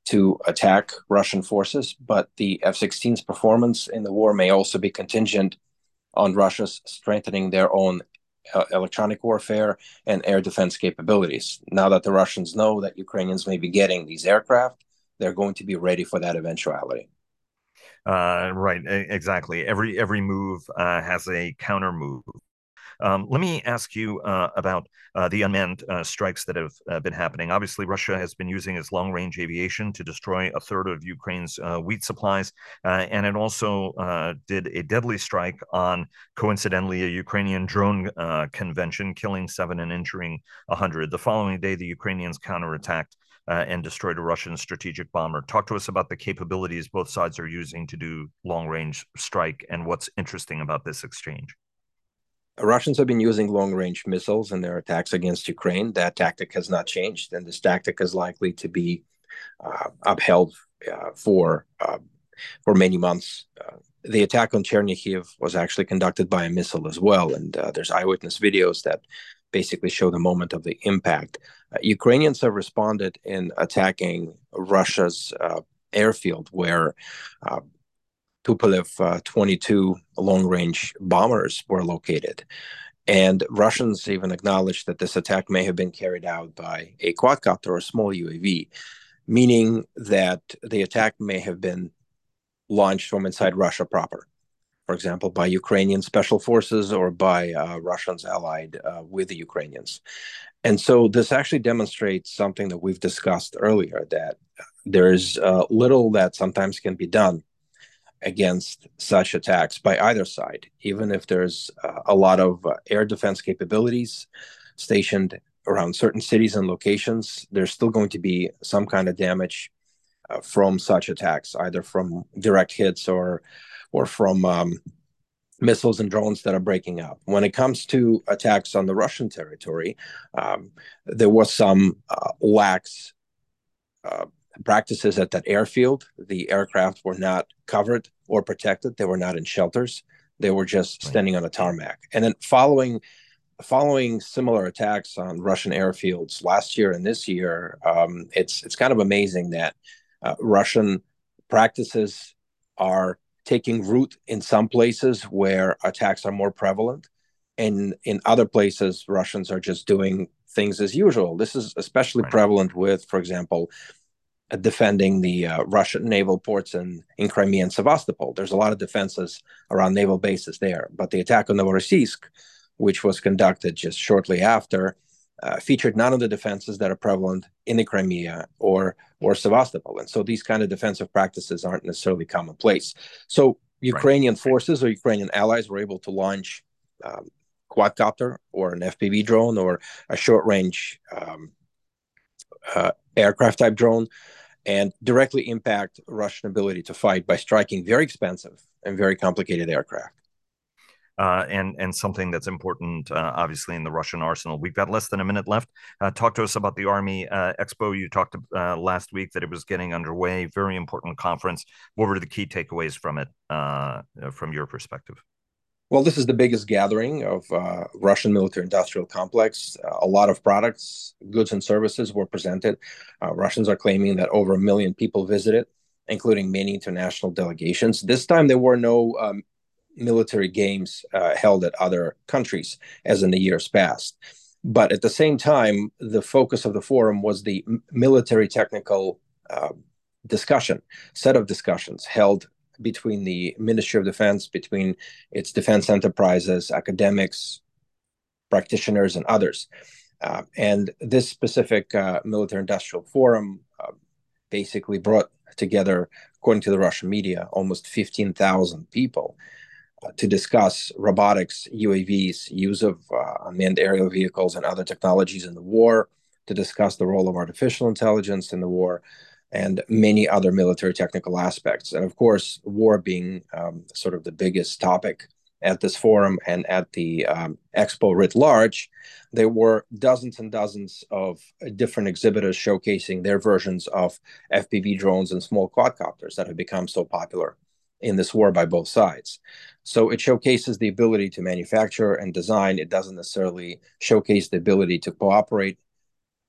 to 0.06 0.38
attack 0.46 0.92
Russian 1.08 1.42
forces, 1.42 1.94
but 1.94 2.30
the 2.36 2.60
F 2.62 2.76
16's 2.76 3.22
performance 3.22 3.88
in 3.88 4.02
the 4.02 4.12
war 4.12 4.32
may 4.32 4.50
also 4.50 4.78
be 4.78 4.90
contingent 4.90 5.56
on 6.14 6.34
Russia's 6.34 6.80
strengthening 6.86 7.50
their 7.50 7.72
own 7.74 8.00
uh, 8.54 8.64
electronic 8.72 9.22
warfare 9.22 9.76
and 10.06 10.22
air 10.24 10.40
defense 10.40 10.76
capabilities. 10.76 11.60
Now 11.70 11.90
that 11.90 12.02
the 12.02 12.12
Russians 12.12 12.56
know 12.56 12.80
that 12.80 12.96
Ukrainians 12.96 13.46
may 13.46 13.58
be 13.58 13.68
getting 13.68 14.06
these 14.06 14.24
aircraft, 14.24 14.84
they're 15.18 15.34
going 15.34 15.54
to 15.54 15.64
be 15.64 15.76
ready 15.76 16.04
for 16.04 16.18
that 16.20 16.36
eventuality. 16.36 17.10
Uh, 18.06 18.50
right, 18.54 18.80
exactly. 18.86 19.66
Every 19.66 19.98
every 19.98 20.20
move 20.20 20.62
uh, 20.76 21.02
has 21.02 21.28
a 21.28 21.54
counter 21.58 21.92
move. 21.92 22.22
Um, 23.00 23.26
let 23.28 23.40
me 23.40 23.62
ask 23.62 23.94
you 23.94 24.20
uh, 24.22 24.50
about 24.56 24.88
uh, 25.14 25.28
the 25.28 25.42
unmanned 25.42 25.84
uh, 25.88 26.02
strikes 26.02 26.44
that 26.44 26.56
have 26.56 26.72
uh, 26.90 27.00
been 27.00 27.12
happening. 27.12 27.50
Obviously, 27.50 27.86
Russia 27.86 28.18
has 28.18 28.34
been 28.34 28.48
using 28.48 28.76
its 28.76 28.92
long 28.92 29.12
range 29.12 29.38
aviation 29.38 29.92
to 29.92 30.04
destroy 30.04 30.50
a 30.54 30.60
third 30.60 30.88
of 30.88 31.04
Ukraine's 31.04 31.58
uh, 31.58 31.78
wheat 31.78 32.04
supplies. 32.04 32.52
Uh, 32.84 33.06
and 33.10 33.24
it 33.24 33.36
also 33.36 33.92
did 34.46 34.68
a 34.68 34.82
deadly 34.82 35.18
strike 35.18 35.60
on, 35.72 36.06
coincidentally, 36.36 37.04
a 37.04 37.08
Ukrainian 37.08 37.66
drone 37.66 38.10
convention, 38.52 39.14
killing 39.14 39.48
seven 39.48 39.80
and 39.80 39.92
injuring 39.92 40.40
100. 40.66 41.10
The 41.10 41.18
following 41.18 41.60
day, 41.60 41.74
the 41.74 41.86
Ukrainians 41.86 42.38
counterattacked. 42.38 43.16
Uh, 43.50 43.64
and 43.66 43.82
destroyed 43.82 44.18
a 44.18 44.20
Russian 44.20 44.58
strategic 44.58 45.10
bomber. 45.10 45.40
Talk 45.40 45.66
to 45.68 45.74
us 45.74 45.88
about 45.88 46.10
the 46.10 46.16
capabilities 46.16 46.86
both 46.86 47.08
sides 47.08 47.38
are 47.38 47.48
using 47.48 47.86
to 47.86 47.96
do 47.96 48.28
long 48.44 48.68
range 48.68 49.06
strike 49.16 49.64
and 49.70 49.86
what's 49.86 50.10
interesting 50.18 50.60
about 50.60 50.84
this 50.84 51.02
exchange. 51.02 51.56
Russians 52.60 52.98
have 52.98 53.06
been 53.06 53.20
using 53.20 53.48
long 53.48 53.72
range 53.72 54.06
missiles 54.06 54.52
in 54.52 54.60
their 54.60 54.78
attacks 54.78 55.12
against 55.12 55.48
Ukraine. 55.48 55.92
That 55.92 56.16
tactic 56.16 56.52
has 56.54 56.68
not 56.68 56.86
changed, 56.86 57.32
and 57.32 57.46
this 57.46 57.60
tactic 57.60 58.00
is 58.00 58.14
likely 58.14 58.52
to 58.54 58.68
be 58.68 59.04
uh, 59.60 59.90
upheld 60.02 60.54
uh, 60.90 61.10
for 61.14 61.66
uh, 61.80 61.98
for 62.62 62.74
many 62.74 62.96
months. 62.96 63.46
Uh, 63.60 63.76
the 64.04 64.22
attack 64.22 64.54
on 64.54 64.62
Chernihiv 64.62 65.26
was 65.40 65.56
actually 65.56 65.84
conducted 65.84 66.30
by 66.30 66.44
a 66.44 66.50
missile 66.50 66.86
as 66.86 67.00
well, 67.00 67.34
and 67.34 67.56
uh, 67.56 67.70
there's 67.70 67.90
eyewitness 67.90 68.38
videos 68.38 68.82
that 68.82 69.00
basically 69.50 69.90
show 69.90 70.10
the 70.10 70.18
moment 70.18 70.52
of 70.52 70.62
the 70.62 70.78
impact. 70.82 71.38
Uh, 71.72 71.78
Ukrainians 71.82 72.40
have 72.40 72.54
responded 72.54 73.18
in 73.24 73.50
attacking 73.56 74.34
Russia's 74.52 75.32
airfield, 75.92 76.48
where 76.52 76.94
Tupolev 78.48 78.88
uh, 79.00 79.20
22 79.24 79.96
long 80.16 80.46
range 80.46 80.94
bombers 81.00 81.64
were 81.68 81.84
located. 81.84 82.44
And 83.06 83.44
Russians 83.50 84.08
even 84.08 84.32
acknowledged 84.32 84.86
that 84.86 84.98
this 84.98 85.16
attack 85.16 85.50
may 85.50 85.64
have 85.64 85.76
been 85.76 85.90
carried 85.90 86.24
out 86.24 86.54
by 86.54 86.94
a 87.00 87.12
quadcopter 87.14 87.68
or 87.68 87.76
a 87.78 87.82
small 87.82 88.12
UAV, 88.14 88.68
meaning 89.26 89.84
that 89.96 90.40
the 90.62 90.82
attack 90.82 91.14
may 91.18 91.40
have 91.40 91.60
been 91.60 91.90
launched 92.68 93.08
from 93.08 93.26
inside 93.26 93.56
Russia 93.56 93.84
proper 93.84 94.26
for 94.88 94.94
example, 94.94 95.28
by 95.28 95.44
Ukrainian 95.44 96.00
special 96.00 96.38
forces 96.38 96.94
or 96.94 97.10
by 97.10 97.52
uh, 97.52 97.76
Russians 97.76 98.24
allied 98.24 98.78
uh, 98.82 99.02
with 99.02 99.28
the 99.28 99.36
Ukrainians. 99.36 100.00
And 100.64 100.80
so 100.80 101.08
this 101.08 101.30
actually 101.30 101.58
demonstrates 101.58 102.34
something 102.34 102.70
that 102.70 102.78
we've 102.78 102.98
discussed 102.98 103.54
earlier 103.58 104.06
that 104.10 104.38
there's 104.86 105.36
uh, 105.36 105.64
little 105.68 106.10
that 106.12 106.34
sometimes 106.34 106.80
can 106.80 106.94
be 106.94 107.06
done 107.06 107.44
against 108.22 108.88
such 108.98 109.34
attacks 109.34 109.78
by 109.78 109.98
either 109.98 110.24
side, 110.24 110.66
even 110.80 111.12
if 111.12 111.26
there's 111.26 111.70
uh, 111.84 112.00
a 112.06 112.14
lot 112.14 112.40
of 112.40 112.64
uh, 112.66 112.74
air 112.90 113.04
defense 113.04 113.40
capabilities 113.40 114.26
stationed 114.76 115.40
around 115.66 115.94
certain 115.94 116.20
cities 116.20 116.56
and 116.56 116.66
locations. 116.66 117.46
There's 117.52 117.72
still 117.72 117.90
going 117.90 118.08
to 118.10 118.18
be 118.18 118.50
some 118.62 118.86
kind 118.86 119.08
of 119.08 119.16
damage 119.16 119.70
uh, 120.30 120.40
from 120.40 120.78
such 120.78 121.08
attacks, 121.08 121.54
either 121.54 121.82
from 121.82 122.24
direct 122.38 122.72
hits 122.72 123.08
or 123.08 123.42
or 123.92 124.04
from 124.04 124.44
um, 124.44 124.78
missiles 125.60 126.00
and 126.00 126.10
drones 126.10 126.42
that 126.42 126.54
are 126.54 126.60
breaking 126.60 127.00
up. 127.00 127.20
When 127.24 127.44
it 127.44 127.52
comes 127.52 127.86
to 127.86 128.22
attacks 128.28 128.74
on 128.74 128.86
the 128.86 128.94
Russian 128.94 129.28
territory, 129.28 129.96
um, 130.36 130.70
there 131.06 131.30
was 131.30 131.52
some 131.52 131.96
uh, 132.10 132.32
lax 132.40 133.14
uh, 134.04 134.26
practices 134.64 135.18
at 135.18 135.30
that 135.32 135.44
airfield. 135.46 136.08
The 136.18 136.50
aircraft 136.50 137.02
were 137.04 137.18
not 137.18 137.46
covered 137.66 138.08
or 138.26 138.42
protected. 138.42 138.96
They 138.96 139.04
were 139.04 139.16
not 139.16 139.36
in 139.36 139.44
shelters. 139.44 140.02
They 140.40 140.50
were 140.50 140.64
just 140.64 141.02
standing 141.02 141.36
on 141.36 141.44
a 141.44 141.50
tarmac. 141.50 142.00
And 142.12 142.24
then 142.24 142.34
following 142.42 143.00
following 143.62 144.20
similar 144.20 144.66
attacks 144.66 145.18
on 145.18 145.40
Russian 145.40 145.72
airfields 145.72 146.44
last 146.44 146.78
year 146.78 146.92
and 146.92 147.04
this 147.04 147.26
year, 147.26 147.78
um, 147.84 148.28
it's 148.32 148.62
it's 148.62 148.76
kind 148.76 148.92
of 148.92 149.00
amazing 149.00 149.50
that 149.50 149.74
uh, 150.22 150.34
Russian 150.40 151.02
practices 151.48 152.34
are 152.76 153.18
taking 153.44 153.86
root 153.86 154.16
in 154.26 154.40
some 154.40 154.68
places 154.68 155.22
where 155.24 155.76
attacks 155.82 156.24
are 156.24 156.32
more 156.32 156.50
prevalent. 156.50 157.08
And 157.56 157.96
in 158.04 158.20
other 158.24 158.46
places, 158.46 159.06
Russians 159.08 159.50
are 159.50 159.58
just 159.58 159.86
doing 159.86 160.28
things 160.50 160.80
as 160.80 160.94
usual. 160.94 161.36
This 161.36 161.56
is 161.56 161.74
especially 161.76 162.22
right. 162.22 162.30
prevalent 162.30 162.74
with, 162.74 163.04
for 163.06 163.18
example, 163.18 163.70
defending 164.56 165.20
the 165.20 165.46
uh, 165.46 165.62
Russian 165.64 166.04
naval 166.04 166.38
ports 166.38 166.74
in, 166.74 167.04
in 167.18 167.28
Crimea 167.28 167.62
and 167.62 167.72
Sevastopol. 167.72 168.32
There's 168.32 168.52
a 168.52 168.56
lot 168.56 168.72
of 168.72 168.78
defenses 168.78 169.42
around 169.70 169.94
naval 169.94 170.18
bases 170.18 170.58
there. 170.58 170.88
But 170.94 171.10
the 171.10 171.20
attack 171.20 171.50
on 171.50 171.56
Novorossiysk, 171.56 172.18
which 172.78 173.04
was 173.04 173.20
conducted 173.20 173.74
just 173.74 173.98
shortly 173.98 174.40
after, 174.40 174.96
uh, 175.42 175.60
featured 175.60 175.96
none 175.96 176.12
of 176.12 176.20
the 176.20 176.28
defenses 176.28 176.78
that 176.78 176.90
are 176.90 176.96
prevalent 176.96 177.46
in 177.66 177.76
the 177.76 177.84
Crimea 177.84 178.46
or 178.58 178.96
or 179.20 179.34
Sevastopol, 179.34 179.98
and 179.98 180.08
so 180.08 180.22
these 180.22 180.44
kind 180.44 180.62
of 180.62 180.68
defensive 180.68 181.12
practices 181.12 181.64
aren't 181.64 181.84
necessarily 181.84 182.24
commonplace. 182.24 182.94
So 183.26 183.58
Ukrainian 183.80 184.34
right. 184.34 184.40
forces 184.40 184.82
or 184.82 184.88
Ukrainian 184.88 185.30
allies 185.32 185.68
were 185.68 185.78
able 185.78 185.98
to 186.00 186.10
launch 186.10 186.62
um, 187.04 187.28
quadcopter 187.70 188.36
or 188.52 188.74
an 188.74 188.80
FPV 188.80 189.24
drone 189.24 189.58
or 189.58 189.80
a 190.08 190.16
short 190.16 190.44
range 190.46 191.00
um, 191.16 191.52
uh, 192.74 192.92
aircraft 193.16 193.58
type 193.58 193.74
drone 193.74 194.08
and 194.68 194.92
directly 195.02 195.48
impact 195.48 195.98
Russian 196.06 196.48
ability 196.50 196.82
to 196.84 196.94
fight 196.94 197.26
by 197.26 197.36
striking 197.36 197.84
very 197.84 198.04
expensive 198.04 198.60
and 198.84 198.96
very 198.96 199.16
complicated 199.16 199.68
aircraft 199.68 200.14
uh, 201.18 201.44
and 201.48 201.74
and 201.78 201.94
something 201.94 202.30
that's 202.30 202.46
important, 202.46 203.10
uh, 203.10 203.32
obviously, 203.34 203.74
in 203.74 203.82
the 203.82 203.90
Russian 203.90 204.22
arsenal. 204.22 204.58
We've 204.58 204.74
got 204.74 204.88
less 204.88 205.08
than 205.08 205.20
a 205.20 205.24
minute 205.24 205.48
left. 205.48 205.68
Uh, 206.00 206.10
talk 206.10 206.34
to 206.36 206.44
us 206.44 206.54
about 206.56 206.76
the 206.76 206.84
Army 206.84 207.28
uh, 207.28 207.54
Expo. 207.58 207.96
You 207.96 208.08
talked 208.08 208.36
uh, 208.54 208.76
last 208.76 209.12
week 209.12 209.32
that 209.32 209.42
it 209.42 209.50
was 209.50 209.64
getting 209.64 209.92
underway. 209.92 210.46
Very 210.46 210.76
important 210.76 211.18
conference. 211.18 211.64
What 211.96 212.08
were 212.08 212.20
the 212.20 212.26
key 212.26 212.46
takeaways 212.46 212.96
from 212.96 213.18
it, 213.18 213.28
uh, 213.50 214.02
from 214.30 214.52
your 214.52 214.66
perspective? 214.66 215.22
Well, 215.90 216.02
this 216.02 216.18
is 216.18 216.26
the 216.26 216.34
biggest 216.34 216.66
gathering 216.66 217.24
of 217.24 217.46
Russian 217.94 218.32
military-industrial 218.32 219.06
complex. 219.06 219.76
a 220.02 220.06
lot 220.06 220.28
of 220.28 220.42
products, 220.42 221.14
goods, 221.30 221.52
and 221.52 221.64
services 221.64 222.12
were 222.12 222.26
presented. 222.26 222.78
Russians 223.22 223.68
are 223.68 223.76
claiming 223.76 224.16
that 224.16 224.28
over 224.28 224.54
a 224.54 224.58
million 224.58 224.92
people 224.94 225.26
visited 225.26 225.66
including 226.08 226.50
many 226.50 226.74
international 226.74 227.30
delegations. 227.30 228.02
This 228.02 228.26
time, 228.26 228.48
there 228.48 228.58
were 228.58 228.76
no 228.76 229.16
um, 229.20 229.42
military 229.96 230.48
games 230.48 231.04
uh, 231.12 231.36
held 231.36 231.64
at 231.64 231.74
other 231.76 232.16
countries, 232.26 232.78
as 233.04 233.22
in 233.22 233.30
the 233.30 233.38
years 233.38 233.68
past. 233.68 234.16
But 234.64 234.90
at 234.90 235.02
the 235.02 235.10
same 235.10 235.38
time, 235.38 235.92
the 236.00 236.22
focus 236.22 236.64
of 236.64 236.72
the 236.72 236.82
forum 236.82 237.22
was 237.22 237.42
the 237.42 237.64
military 237.92 238.48
technical 238.48 239.20
uh, 239.50 239.70
discussion, 240.26 240.82
set 241.14 241.36
of 241.36 241.46
discussions 241.46 242.04
held 242.04 242.48
between 242.80 243.24
the 243.24 243.56
Ministry 243.58 243.98
of 243.98 244.04
Defense, 244.04 244.46
between 244.48 244.96
its 245.30 245.52
defense 245.52 245.90
enterprises, 245.90 246.70
academics, 246.70 247.60
practitioners, 248.50 249.16
and 249.16 249.26
others. 249.26 249.68
Uh, 250.20 250.42
and 250.56 250.90
this 251.00 251.28
specific 251.28 251.94
uh, 251.94 252.20
military 252.24 252.60
industrial 252.60 253.04
forum 253.04 253.60
uh, 253.78 253.92
basically 254.50 254.98
brought 254.98 255.30
together, 255.56 256.08
according 256.36 256.60
to 256.62 256.70
the 256.70 256.78
Russian 256.78 257.08
media, 257.08 257.48
almost 257.52 257.86
15,000 257.86 258.90
people 258.90 259.36
to 260.16 260.26
discuss 260.26 260.92
robotics, 260.96 261.66
UAVs, 261.74 262.50
use 262.50 262.82
of 262.82 263.00
uh, 263.10 263.34
unmanned 263.46 263.78
aerial 263.78 264.08
vehicles, 264.08 264.54
and 264.54 264.64
other 264.64 264.84
technologies 264.84 265.44
in 265.44 265.54
the 265.54 265.62
war, 265.62 266.08
to 266.46 266.54
discuss 266.54 266.96
the 266.96 267.06
role 267.06 267.28
of 267.28 267.36
artificial 267.36 267.88
intelligence 267.88 268.52
in 268.52 268.60
the 268.60 268.68
war, 268.68 269.02
and 269.52 269.82
many 269.88 270.28
other 270.28 270.52
military 270.52 270.92
technical 270.92 271.38
aspects. 271.38 271.92
And 271.92 272.04
of 272.04 272.16
course, 272.16 272.60
war 272.64 272.98
being 272.98 273.42
um, 273.52 273.84
sort 273.94 274.14
of 274.14 274.24
the 274.24 274.32
biggest 274.32 274.80
topic 274.80 275.28
at 275.62 275.80
this 275.80 275.96
forum 275.96 276.38
and 276.46 276.64
at 276.66 276.92
the 276.92 277.26
um, 277.26 277.58
expo 277.76 278.14
writ 278.14 278.34
large, 278.34 278.90
there 279.32 279.48
were 279.48 279.86
dozens 279.98 280.38
and 280.38 280.52
dozens 280.52 281.02
of 281.10 281.40
different 281.74 282.08
exhibitors 282.08 282.56
showcasing 282.56 283.22
their 283.22 283.38
versions 283.38 283.86
of 283.88 284.20
FPV 284.52 284.98
drones 284.98 285.32
and 285.32 285.42
small 285.42 285.68
quadcopters 285.68 286.36
that 286.36 286.46
have 286.46 286.56
become 286.56 286.86
so 286.86 287.04
popular 287.04 287.56
in 288.00 288.16
this 288.16 288.32
war 288.32 288.52
by 288.52 288.64
both 288.64 288.86
sides. 288.86 289.40
So 289.82 290.10
it 290.10 290.20
showcases 290.20 290.78
the 290.78 290.88
ability 290.88 291.30
to 291.30 291.42
manufacture 291.42 292.14
and 292.14 292.32
design. 292.32 292.78
It 292.78 292.90
doesn't 292.90 293.16
necessarily 293.16 293.80
showcase 293.98 294.48
the 294.48 294.58
ability 294.58 295.00
to 295.00 295.12
cooperate, 295.12 295.78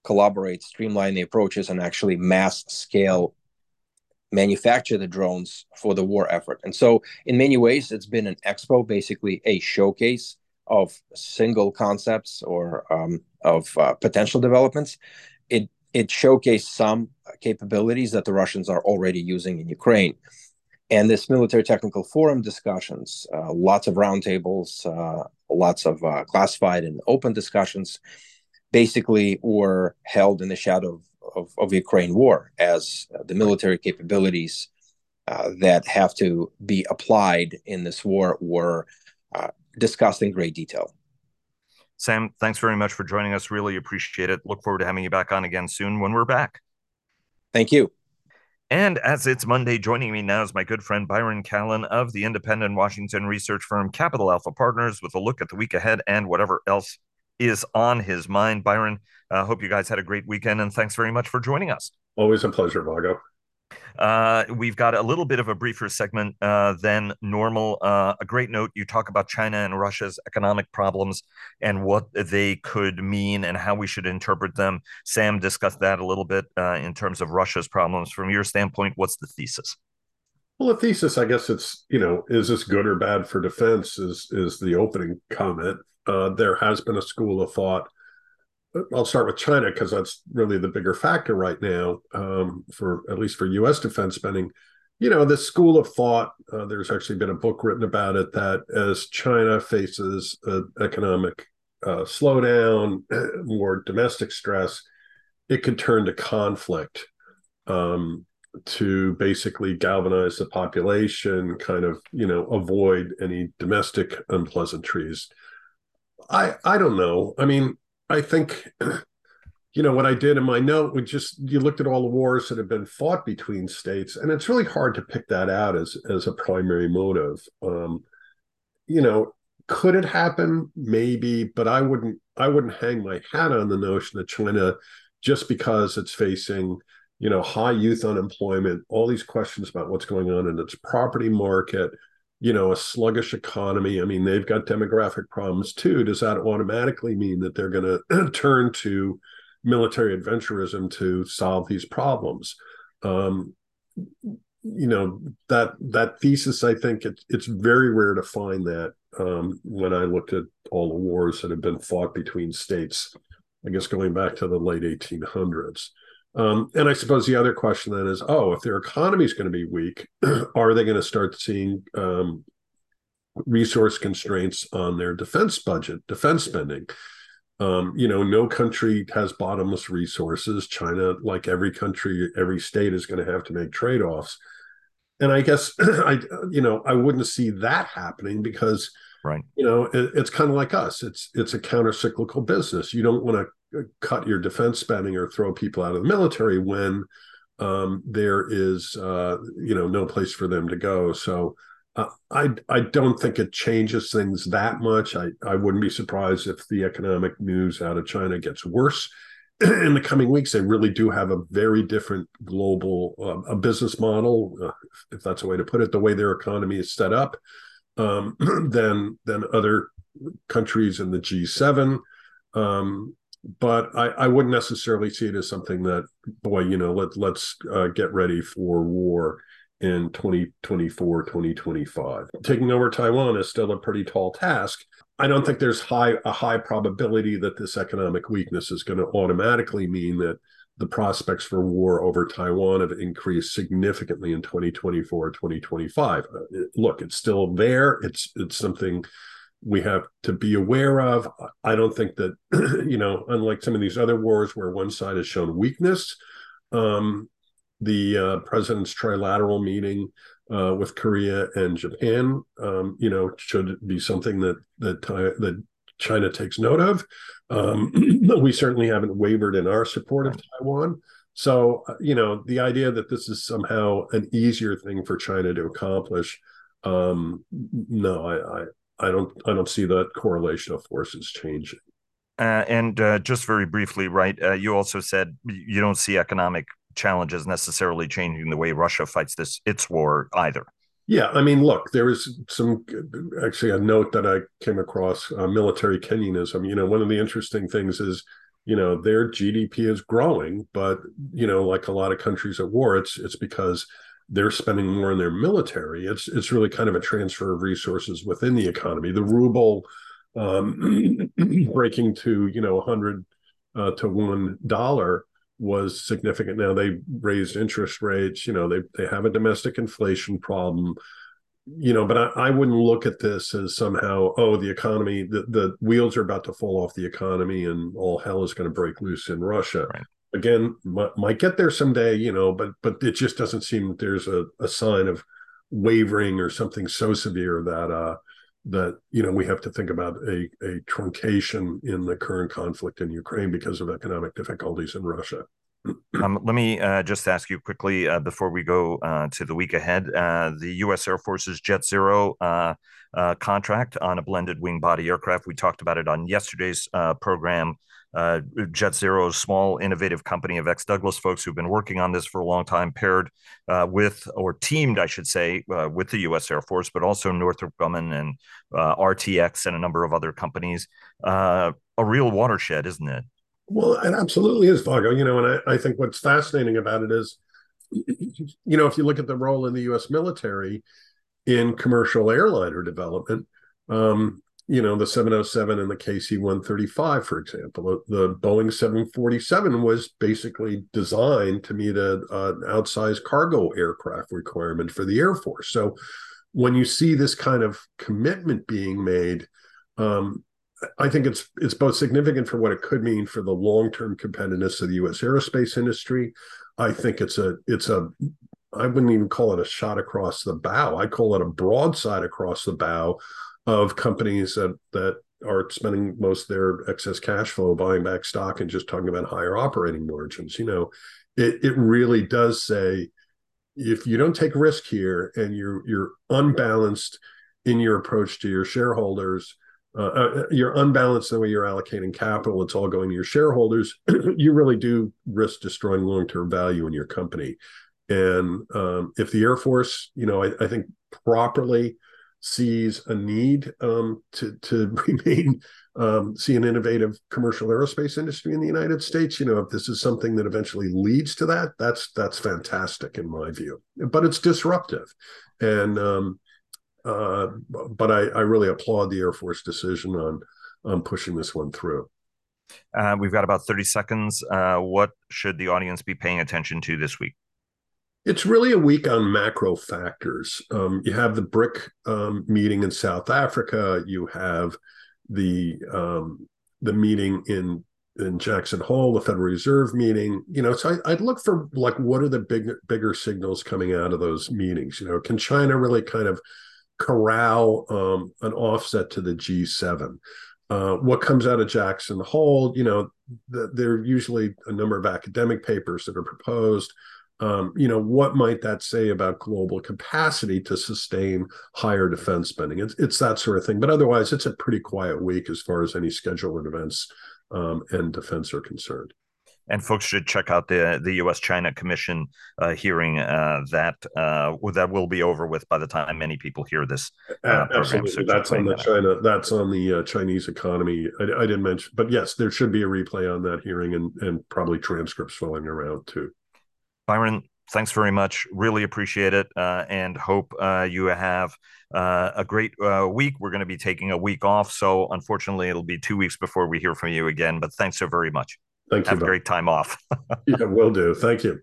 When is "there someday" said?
331.57-332.15